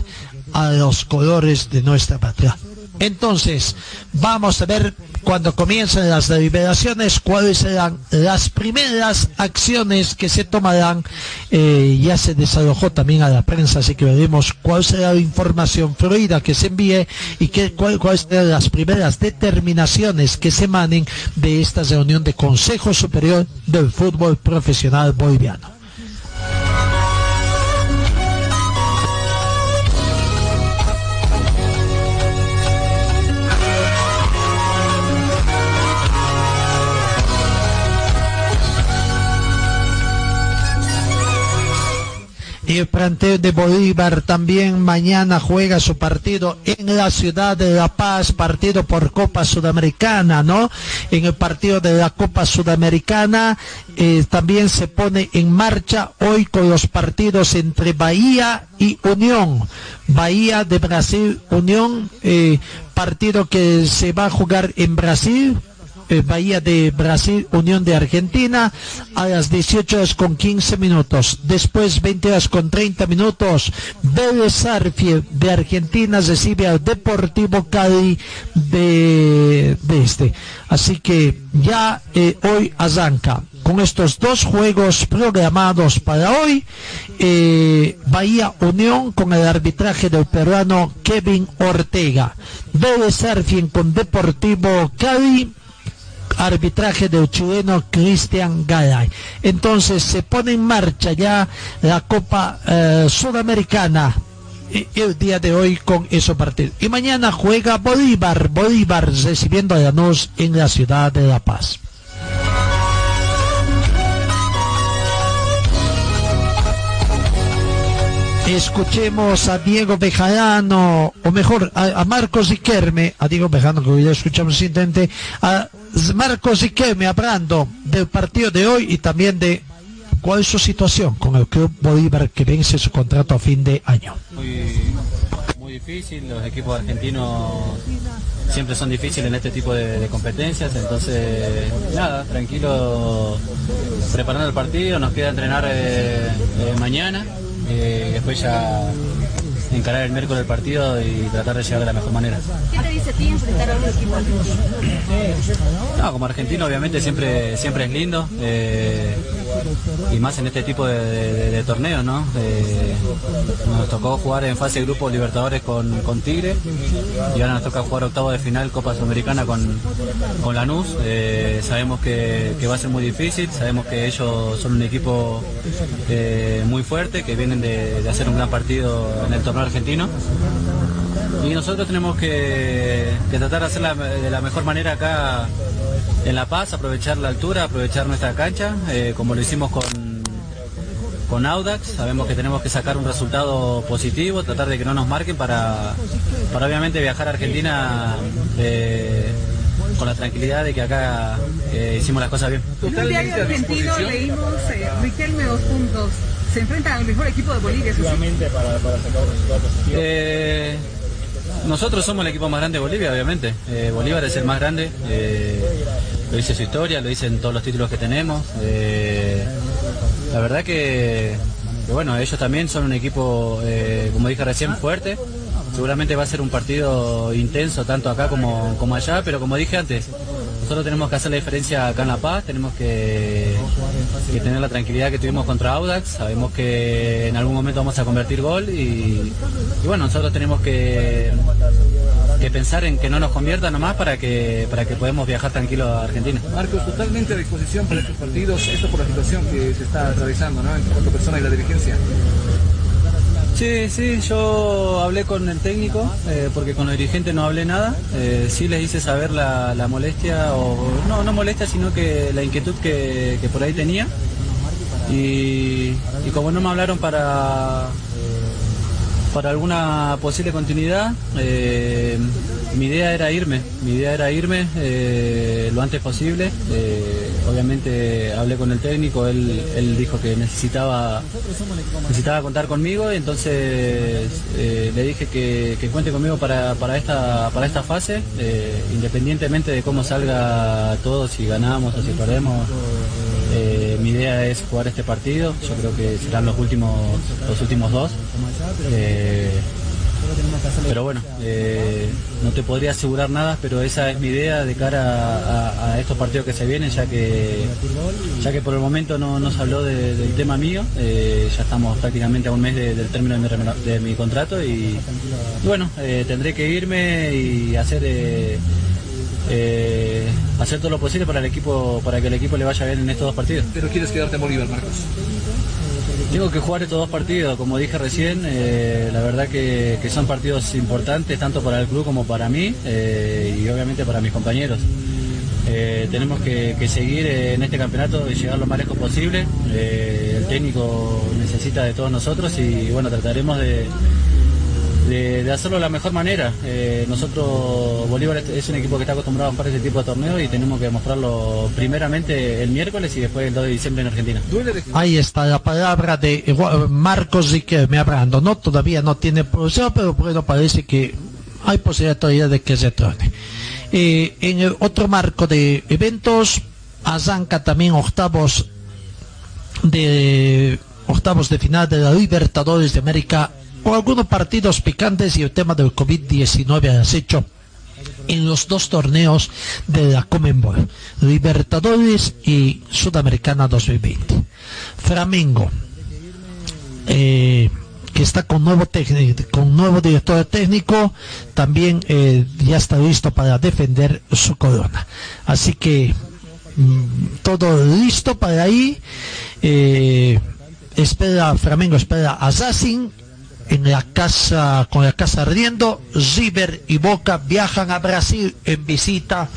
[0.54, 2.58] a los colores de nuestra patria.
[3.00, 3.76] Entonces,
[4.14, 4.94] vamos a ver
[5.24, 11.04] cuando comiencen las deliberaciones cuáles serán las primeras acciones que se tomarán.
[11.52, 15.96] Eh, ya se desalojó también a la prensa, así que veremos cuál será la información
[15.96, 17.08] fluida que se envíe
[17.40, 21.06] y qué, cuál- cuáles serán las primeras determinaciones que se emanen
[21.36, 25.77] de esta reunión de Consejo Superior del Fútbol Profesional Boliviano.
[42.68, 47.88] Y el plantel de Bolívar también mañana juega su partido en la ciudad de La
[47.88, 50.70] Paz, partido por Copa Sudamericana, ¿no?
[51.10, 53.58] En el partido de la Copa Sudamericana
[53.96, 59.62] eh, también se pone en marcha hoy con los partidos entre Bahía y Unión.
[60.08, 62.60] Bahía de Brasil, Unión, eh,
[62.94, 65.58] partido que se va a jugar en Brasil,
[66.10, 68.72] eh, Bahía de Brasil, Unión de Argentina,
[69.16, 71.40] a las 18 horas con 15 minutos.
[71.44, 73.72] Después, 20 horas con 30 minutos,
[74.04, 78.18] Vélez Sarsfield de Argentina recibe al Deportivo Cali
[78.56, 80.34] de, este.
[80.70, 86.64] Así que ya eh, hoy arranca con estos dos juegos programados para hoy.
[87.20, 92.36] eh, Bahía Unión con el arbitraje del peruano Kevin Ortega.
[92.74, 95.52] Vélez Sarsfield con Deportivo Cali
[96.38, 99.10] arbitraje del chileno Cristian Galay.
[99.44, 101.48] Entonces se pone en marcha ya
[101.82, 104.16] la Copa eh, Sudamericana
[104.96, 106.74] el día de hoy con esos partidos.
[106.80, 111.80] Y mañana juega Bolívar, Bolívar recibiendo a Lanús en la ciudad de La Paz.
[118.48, 124.12] Escuchemos a Diego Bejarano, o mejor, a, a Marcos Iquerme, a Diego Bejarano, que ya
[124.12, 125.10] escuchamos recientemente,
[125.42, 125.68] a
[126.16, 129.64] Marcos Iquerme hablando del partido de hoy y también de
[130.22, 133.82] cuál es su situación con el Club Bolívar que vence su contrato a fin de
[133.86, 134.16] año.
[134.32, 134.80] Muy,
[135.60, 137.52] muy difícil, los equipos argentinos
[138.50, 143.38] siempre son difíciles en este tipo de, de competencias, entonces nada, tranquilo
[144.14, 147.26] preparando el partido, nos queda entrenar eh, eh, mañana,
[147.70, 148.92] eh, después ya
[149.72, 152.40] encarar el miércoles el partido y tratar de llegar de la mejor manera.
[152.72, 154.56] ¿Qué te dice a ti enfrentar a un equipo argentino?
[156.02, 159.16] No, como argentino obviamente siempre, siempre es lindo eh,
[160.14, 162.26] y más en este tipo de, de- de torneos, ¿no?
[162.38, 162.94] Eh,
[163.68, 166.56] nos tocó jugar en fase de grupo Libertadores con, con Tigre
[167.36, 169.80] y ahora nos toca jugar octavo de final Copa Sudamericana con,
[170.44, 170.88] con Lanús.
[171.04, 175.44] Eh, sabemos que, que va a ser muy difícil, sabemos que ellos son un equipo
[176.10, 180.08] eh, muy fuerte, que vienen de, de hacer un gran partido en el torneo argentino.
[181.44, 185.48] Y nosotros tenemos que, tratar de hacerla de la mejor manera acá
[186.26, 189.84] en La Paz, aprovechar la altura, aprovechar nuestra cancha, eh, como lo hicimos con,
[191.30, 191.88] con Audax.
[191.96, 195.94] Sabemos que tenemos que sacar un resultado positivo, tratar de que no nos marquen para,
[196.52, 198.16] para obviamente viajar a Argentina
[198.58, 199.32] eh,
[199.98, 201.38] con la tranquilidad de que acá
[201.72, 202.62] eh, hicimos las cosas bien.
[206.58, 207.94] Se enfrenta al mejor equipo de Bolivia.
[207.94, 208.02] sí.
[209.94, 210.76] Eh,
[211.68, 213.54] nosotros somos el equipo más grande de Bolivia, obviamente.
[213.70, 214.90] Eh, Bolívar es el más grande.
[215.08, 215.86] eh,
[216.32, 218.42] lo dice su historia, lo dicen todos los títulos que tenemos.
[218.62, 219.46] eh,
[220.34, 221.36] la verdad que,
[221.86, 225.16] que, bueno, ellos también son un equipo, eh, como dije recién, fuerte.
[225.76, 229.78] Seguramente va a ser un partido intenso tanto acá como, como allá, pero como dije
[229.78, 230.08] antes,
[230.68, 233.56] nosotros tenemos que hacer la diferencia acá en La Paz, tenemos que,
[234.44, 238.42] tener la tranquilidad que tuvimos contra Audax, sabemos que en algún momento vamos a convertir
[238.42, 239.32] gol y,
[239.86, 241.32] bueno, nosotros tenemos que,
[242.52, 246.04] pensar en que no nos convierta nomás para que, para que podamos viajar tranquilos a
[246.04, 246.42] Argentina.
[246.54, 250.64] Marcos, totalmente a disposición para estos partidos, esto por la situación que se está atravesando,
[250.64, 250.76] ¿no?
[250.76, 251.96] Entre cuatro personas y la dirigencia.
[253.58, 257.96] Sí, sí, yo hablé con el técnico, eh, porque con los dirigentes no hablé nada.
[258.14, 260.78] Eh, sí les hice saber la, molestia, o
[261.08, 264.06] no, no molestia, sino que la inquietud que, por ahí tenía.
[265.10, 265.94] Y,
[266.24, 267.88] y como no me hablaron para,
[269.34, 272.20] para alguna posible continuidad, eh,
[272.78, 276.52] mi idea era irme, mi idea era irme eh, lo antes posible.
[276.72, 281.24] eh, obviamente hablé con el técnico, él, él dijo que necesitaba,
[282.04, 284.28] necesitaba contar conmigo y entonces
[284.58, 288.22] eh, le dije que, que cuente conmigo para, para esta, para esta fase,
[288.94, 292.68] independientemente de cómo salga todo, si ganamos o si perdemos.
[294.02, 296.94] mi idea es jugar este partido, yo creo que serán los últimos,
[297.48, 298.12] los últimos dos.
[300.88, 302.08] Pero bueno, eh,
[302.44, 306.46] no te podría asegurar nada, pero esa es mi idea de cara a, estos partidos
[306.46, 307.66] que se vienen, ya que
[308.42, 311.64] ya que por el momento no, no se habló de- del tema mío, eh, ya
[311.64, 313.38] estamos prácticamente a un mes de- del término
[313.86, 314.98] de mi, contrato y,
[315.64, 318.04] bueno, eh, tendré que irme y hacer
[320.60, 323.10] hacer todo lo posible para el equipo para que el equipo le vaya bien en
[323.10, 323.66] estos dos partidos.
[323.74, 324.92] Pero quieres quedarte en Bolívar, Marcos.
[326.32, 330.76] Tengo que jugar estos dos partidos, como dije recién, eh, la verdad que, son partidos
[330.76, 334.80] importantes tanto para el club como para mí eh, y obviamente para mis compañeros.
[335.70, 339.48] Eh, tenemos que, seguir en este campeonato y llegar lo más lejos posible.
[339.74, 343.86] El técnico necesita de todos nosotros y bueno, trataremos de,
[345.08, 346.52] de, de hacerlo de la mejor manera.
[346.64, 350.42] Eh, nosotros, Bolívar es- un equipo que está acostumbrado a jugar este tipo de torneos
[350.42, 354.42] y tenemos que demostrarlo primeramente el miércoles y después el 2 de diciembre en Argentina.
[354.94, 356.56] Ahí está la palabra de eh,
[356.90, 358.42] Marcos Riquelme hablando.
[358.42, 361.16] No, todavía no tiene posibilidad, pero bueno, parece que
[361.66, 363.32] hay posibilidad todavía de que se torne.
[363.92, 366.62] Eh, en el otro marco de eventos,
[367.04, 368.66] arranca también octavos
[369.84, 373.52] de octavos de final de la Libertadores de América
[373.84, 377.46] con algunos partidos picantes y el tema del COVID-19 has hecho
[378.28, 379.50] en los dos torneos
[379.88, 380.88] de la Comenbol,
[381.22, 384.44] Libertadores y Sudamericana 2020.
[384.98, 385.72] Flamengo,
[387.08, 387.70] eh,
[388.14, 388.88] que está con nuevo
[389.52, 391.14] con nuevo director técnico,
[391.54, 395.08] también eh, ya está listo para defender su corona.
[395.46, 396.14] Así que
[396.76, 398.98] mm, todo listo para ahí.
[399.62, 400.40] Eh,
[400.96, 403.10] espera Flamengo, espera a Racing
[403.70, 406.02] en la casa con la casa ardiendo.
[406.14, 409.50] River y Boca viajan a Brasil en visita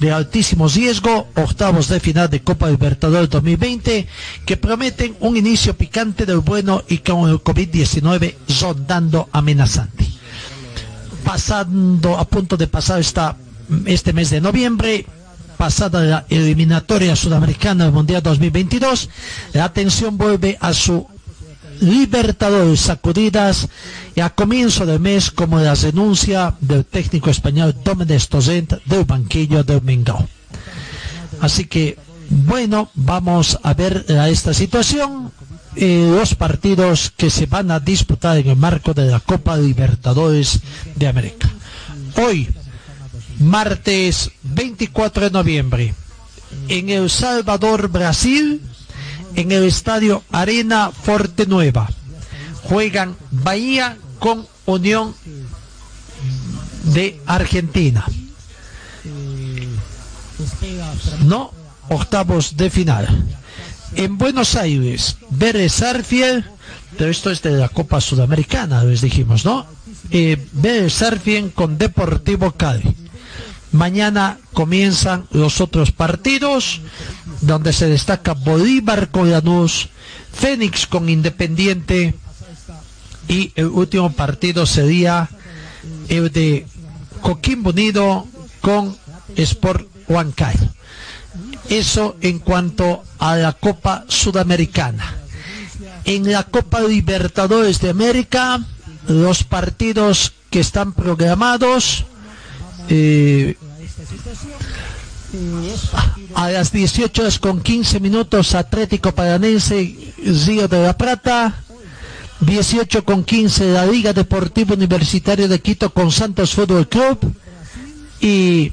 [0.00, 4.06] de altísimo riesgo, octavos de final de Copa Libertadores 2020,
[4.44, 10.06] que prometen un inicio picante del bueno y con el COVID-19 rondando amenazante.
[11.24, 13.36] Pasando a punto de pasar esta,
[13.86, 15.06] este mes de noviembre,
[15.56, 19.08] pasada la eliminatoria sudamericana del Mundial 2022,
[19.54, 21.06] la atención vuelve a su
[21.80, 23.68] Libertadores sacudidas
[24.14, 29.62] y a comienzo del mes como la renuncia del técnico español Domínguez Torrent del banquillo
[29.62, 30.26] del Mengao.
[31.40, 31.98] Así que,
[32.30, 35.32] bueno, vamos a ver a esta situación
[35.76, 40.60] eh, los partidos que se van a disputar en el marco de la Copa Libertadores
[40.94, 41.50] de América.
[42.16, 42.48] Hoy,
[43.38, 45.94] martes 24 de noviembre,
[46.68, 48.62] en El Salvador, Brasil,
[49.36, 51.88] en el estadio Arena Forte Nueva.
[52.64, 55.14] Juegan Bahía con Unión
[56.94, 58.04] de Argentina.
[61.24, 61.52] No,
[61.88, 63.06] octavos de final.
[63.94, 66.44] En Buenos Aires, Vélez Sarfield,
[66.98, 69.66] pero esto es de la Copa Sudamericana, les dijimos, ¿no?
[70.10, 70.94] Eh, Vélez
[71.54, 72.96] con Deportivo Cali.
[73.72, 76.80] Mañana comienzan los otros partidos,
[77.40, 79.88] donde se destaca Bolívar con Lanús,
[80.32, 82.14] Fénix con Independiente
[83.28, 85.28] y el último partido sería
[86.08, 86.66] el de
[87.20, 88.26] Coquimbo Unido
[88.60, 88.96] con
[89.36, 90.68] Sport Huancayo.
[91.68, 95.14] Eso en cuanto a la Copa Sudamericana.
[96.04, 98.60] En la Copa Libertadores de América,
[99.08, 102.04] los partidos que están programados
[102.88, 103.56] eh,
[106.34, 110.12] a las 18 horas con 15 minutos Atlético Paranense
[110.46, 111.62] Río de la Plata.
[112.40, 117.18] 18 con 15 la Liga Deportiva Universitaria de Quito con Santos Fútbol Club.
[118.20, 118.72] Y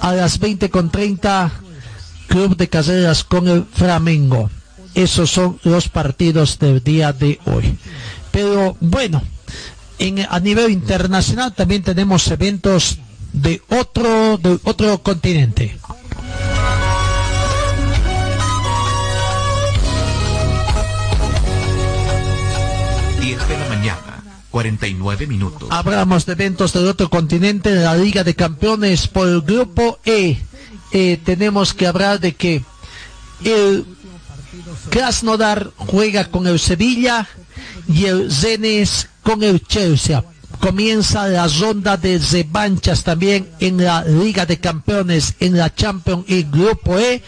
[0.00, 1.52] a las 20 con 30
[2.28, 4.50] Club de Carreras con el Flamengo.
[4.94, 7.76] Esos son los partidos del día de hoy.
[8.30, 9.22] Pero bueno
[9.98, 12.98] en, a nivel internacional también tenemos eventos
[13.34, 15.76] de otro de otro continente
[23.20, 25.68] 10 de la mañana, 49 minutos.
[25.70, 30.38] Hablamos de eventos del otro continente, de la Liga de Campeones por el grupo E.
[30.92, 32.62] Eh, tenemos que hablar de que
[33.44, 33.84] el
[34.90, 37.26] Krasnodar juega con el Sevilla
[37.88, 38.88] y el Zenit
[39.22, 40.22] con el Chelsea.
[40.64, 46.44] Comienza la ronda de revanchas también en la Liga de Campeones, en la Champions y
[46.44, 47.22] Grupo E.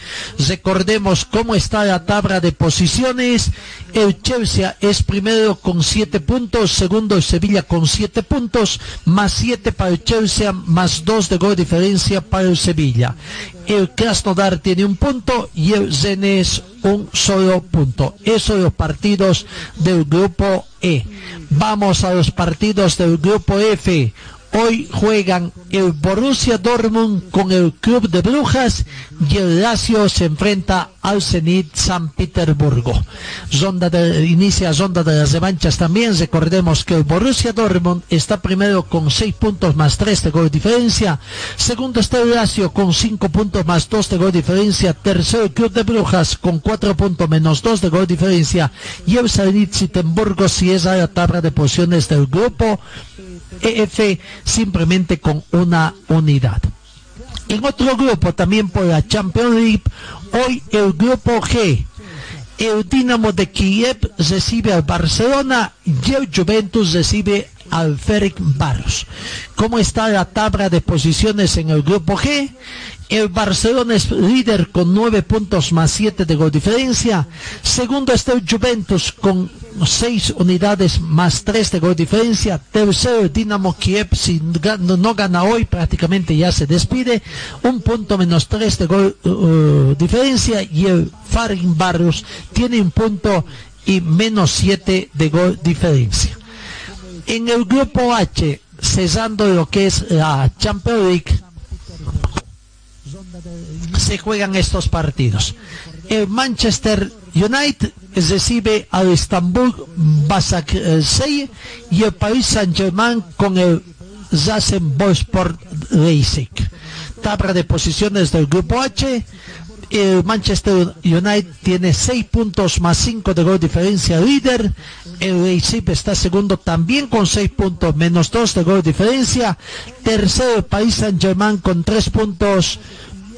[0.48, 3.50] Recordemos cómo está la tabla de posiciones.
[3.92, 9.70] El Chelsea es primero con siete puntos, segundo el Sevilla con siete puntos, más siete
[9.70, 13.16] para el Chelsea, más dos de gol diferencia para el Sevilla.
[13.66, 18.14] El Krasnodar tiene un punto y el Zenés un solo punto.
[18.24, 21.04] Esos los partidos del grupo E.
[21.50, 24.12] Vamos a los partidos del grupo F.
[24.58, 28.86] Hoy juegan el Borussia Dortmund con el Club de Brujas
[29.28, 32.94] y el Lazio se enfrenta al Zenit San Petersburgo.
[33.60, 36.16] Ronda de, inicia ronda de las revanchas también.
[36.16, 41.20] Recordemos que el Borussia Dortmund está primero con 6 puntos más 3 de gol diferencia.
[41.56, 44.94] Segundo está el Lazio con 5 puntos más 2 de gol diferencia.
[44.94, 48.72] Tercero el Club de Brujas con 4 puntos menos 2 de gol diferencia.
[49.06, 52.80] Y el Zenit San Petersburgo si es la tabla de posiciones del grupo
[53.62, 56.62] EF simplemente con una unidad.
[57.48, 59.82] En otro grupo, también por la Champions League,
[60.32, 61.84] hoy el grupo G,
[62.58, 69.06] el Dinamo de Kiev recibe al Barcelona y el Juventus recibe al Ferenc Barros.
[69.54, 72.50] ¿Cómo está la tabla de posiciones en el grupo G?
[73.08, 77.28] El Barcelona es líder con nueve puntos más siete de gol diferencia.
[77.62, 79.48] Segundo está el Juventus con
[79.86, 82.58] seis unidades más tres de gol diferencia.
[82.58, 87.22] Tercero el Dinamo Kiev, si no gana hoy prácticamente ya se despide.
[87.62, 90.62] Un punto menos tres de gol uh, diferencia.
[90.62, 93.44] Y el Farin Barrios tiene un punto
[93.84, 96.36] y menos siete de gol diferencia.
[97.26, 101.40] En el grupo H, cesando lo que es la Champions League,
[103.98, 105.54] se juegan estos partidos.
[106.08, 109.74] El Manchester United recibe al Istanbul
[110.28, 111.50] Basaksehir
[111.90, 113.82] y el Paris Saint-Germain con el
[114.30, 115.60] Rasenborsport
[115.90, 116.50] Leipzig.
[117.22, 119.24] Tabla de posiciones del grupo H.
[119.90, 124.72] El Manchester United tiene 6 puntos más 5 de gol diferencia líder.
[125.20, 129.56] El Leipzig está segundo también con 6 puntos menos 2 de gol diferencia.
[130.02, 132.78] Tercero Paris Saint Germain con 3 puntos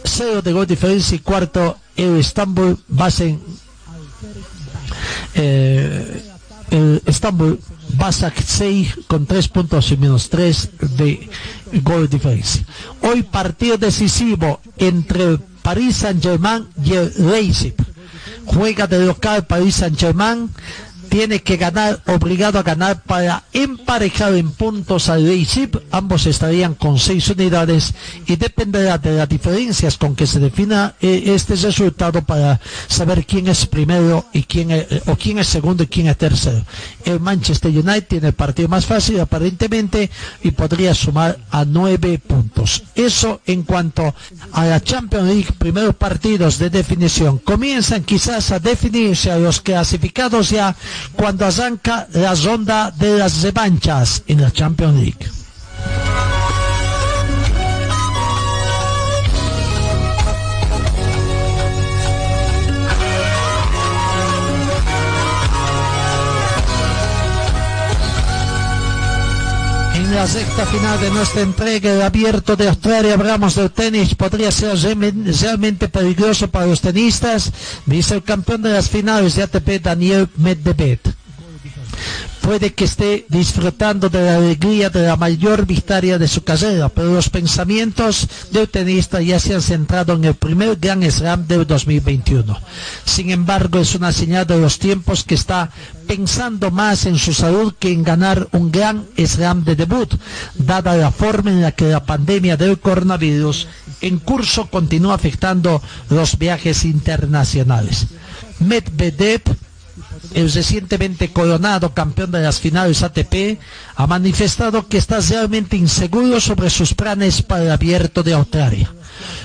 [0.04, 3.40] 0 de gol diferencia y cuarto el Istanbul Basen
[5.34, 6.22] eh,
[6.70, 7.58] el Istanbul
[7.96, 11.28] Basak 6 con 3 puntos y menos 3 de
[11.82, 12.64] gol diferencia.
[13.00, 15.38] Hoy partido decisivo entre el
[15.68, 17.74] Paris Saint Germain y el Leipzig.
[18.46, 20.48] Juega de local Paris Saint Germain
[21.08, 25.70] tiene que ganar, obligado a ganar para emparejar en puntos al Leipzig.
[25.90, 27.94] Ambos estarían con seis unidades
[28.26, 33.48] y dependerá de las diferencias con que se defina eh, este resultado para saber quién
[33.48, 36.64] es primero y quién es, o quién es segundo y quién es tercero.
[37.04, 40.10] El Manchester United tiene el partido más fácil aparentemente
[40.42, 42.84] y podría sumar a nueve puntos.
[42.94, 44.14] Eso en cuanto
[44.52, 47.38] a la Champions League, primeros partidos de definición.
[47.38, 50.76] Comienzan quizás a definirse a los clasificados ya
[51.14, 56.37] cuando arranca la ronda de las revanchas en la Champions League.
[70.08, 74.50] En la sexta final de nuestra entrega, el abierto de Australia, hablamos del tenis, podría
[74.50, 77.52] ser realmente peligroso para los tenistas,
[77.84, 81.17] dice el campeón de las finales de ATP, Daniel Medvedev
[82.40, 87.12] puede que esté disfrutando de la alegría de la mayor victoria de su carrera, pero
[87.12, 92.58] los pensamientos del tenista ya se han centrado en el primer Grand Slam del 2021.
[93.04, 95.70] Sin embargo, es una señal de los tiempos que está
[96.06, 100.14] pensando más en su salud que en ganar un Grand Slam de debut,
[100.54, 103.68] dada la forma en la que la pandemia del coronavirus
[104.00, 108.06] en curso continúa afectando los viajes internacionales.
[108.60, 109.42] Medvedev
[110.34, 113.58] el recientemente coronado campeón de las finales ATP,
[113.96, 118.92] ha manifestado que está realmente inseguro sobre sus planes para el abierto de Australia.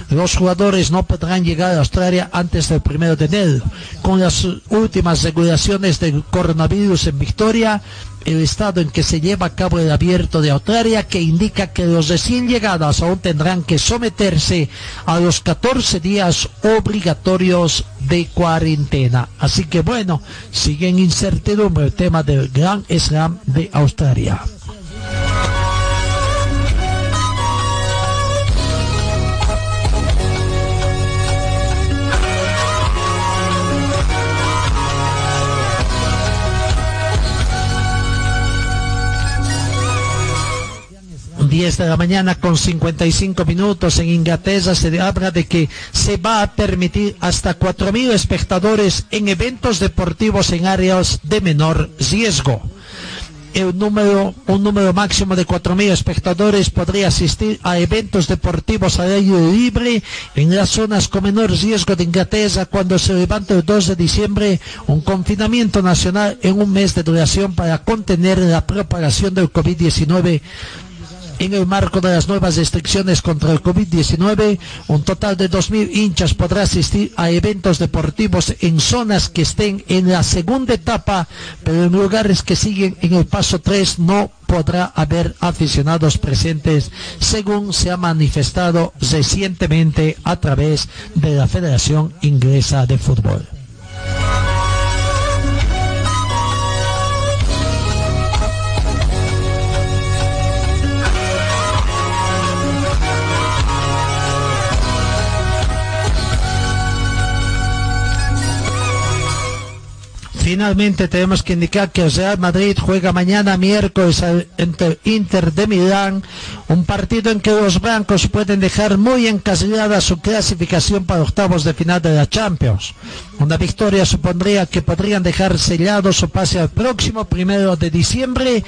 [0.09, 3.63] Los jugadores no podrán llegar a Australia antes del primero de enero.
[4.01, 7.81] Con las últimas regulaciones del coronavirus en Victoria,
[8.25, 11.85] el estado en que se lleva a cabo el abierto de Australia, que indica que
[11.85, 14.69] los recién llegados aún tendrán que someterse
[15.05, 19.29] a los 14 días obligatorios de cuarentena.
[19.39, 20.21] Así que bueno,
[20.51, 24.41] sigue en incertidumbre el tema del Gran Slam de Australia.
[41.53, 46.41] 10 de la mañana con 55 minutos en Inglaterra se habla de que se va
[46.41, 52.59] a permitir hasta 4.000 espectadores en eventos deportivos en áreas de menor riesgo.
[53.53, 53.77] Un
[54.63, 60.01] número máximo de 4.000 espectadores podría asistir a eventos deportivos al aire libre
[60.33, 64.59] en las zonas con menor riesgo de Inglaterra cuando se levante el 2 de diciembre
[64.87, 70.41] un confinamiento nacional en un mes de duración para contener la propagación del COVID-19
[71.39, 76.33] en el marco de las nuevas restricciones contra el COVID-19, un total de 2.000 hinchas
[76.33, 81.27] podrá asistir a eventos deportivos en zonas que estén en la segunda etapa,
[81.63, 87.73] pero en lugares que siguen en el paso 3 no podrá haber aficionados presentes, según
[87.73, 93.47] se ha manifestado recientemente a través de la Federación Inglesa de Fútbol.
[110.43, 114.21] Finalmente tenemos que indicar que el Real Madrid juega mañana miércoles
[114.57, 116.21] entre Inter de Milán,
[116.67, 121.73] un partido en que los blancos pueden dejar muy encasillada su clasificación para octavos de
[121.73, 122.93] final de la Champions.
[123.39, 128.65] Una victoria supondría que podrían dejar sellado su pase al próximo primero de diciembre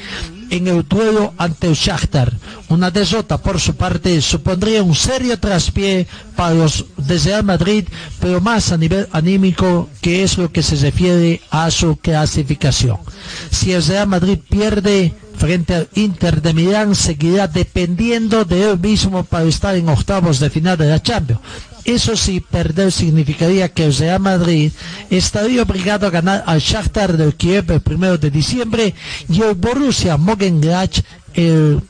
[0.49, 2.33] en el duelo ante el Shakhtar.
[2.69, 7.85] Una desota por su parte supondría un serio traspié para los de Real Madrid,
[8.19, 12.97] pero más a nivel anímico, que es lo que se refiere a su clasificación.
[13.51, 15.13] Si el Real Madrid pierde
[15.95, 20.87] Inter de Milán, seguirá dependiendo de él mismo para estar en octavos de final de
[20.87, 21.41] la Champions.
[21.85, 24.71] Eso sí, perder significaría que el Real Madrid
[25.11, 28.95] estaría obligado a ganar al Shakhtar del Kiev el primero de diciembre
[29.29, 31.01] y el Borussia Mönchengladbach
[31.35, 31.81] el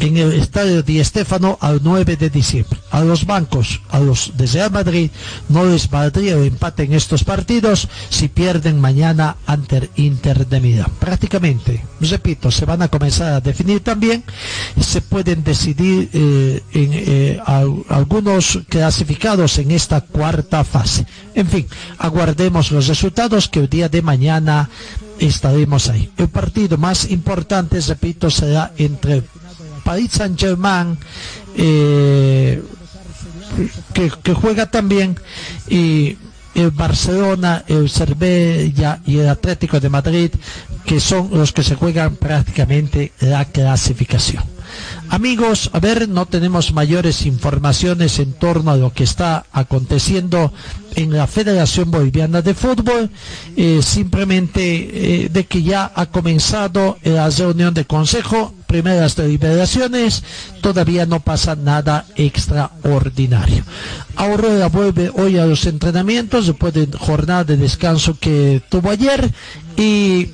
[0.00, 2.78] en el estadio Di Stéfano al 9 de diciembre.
[2.90, 5.10] A los bancos, a los de Real Madrid,
[5.48, 10.90] no les valdría el empate en estos partidos si pierden mañana ante Inter de Milán.
[10.98, 14.24] Prácticamente, repito, se van a comenzar a definir también,
[14.80, 17.40] se pueden decidir eh, en, eh,
[17.88, 21.06] algunos clasificados en esta cuarta fase.
[21.34, 21.66] En fin,
[21.98, 24.68] aguardemos los resultados que el día de mañana
[25.18, 26.10] estaremos ahí.
[26.16, 29.22] El partido más importante, repito, será entre
[29.86, 30.98] Paris Saint Germain,
[31.56, 32.60] eh,
[33.94, 35.16] que, juega también,
[35.68, 36.18] y
[36.56, 40.30] el Barcelona, el Cervella y el Atlético de Madrid,
[40.84, 44.42] que son los que se juegan prácticamente la clasificación.
[45.08, 50.52] Amigos, a ver, no tenemos mayores informaciones en torno a lo que está aconteciendo
[50.96, 53.10] en la Federación Boliviana de Fútbol,
[53.54, 60.24] eh, simplemente eh, de que ya ha comenzado la reunión de consejo, primeras deliberaciones,
[60.62, 63.62] todavía no pasa nada extraordinario.
[64.16, 69.30] Aurora vuelve hoy a los entrenamientos después de jornada de descanso que tuvo ayer
[69.76, 70.30] y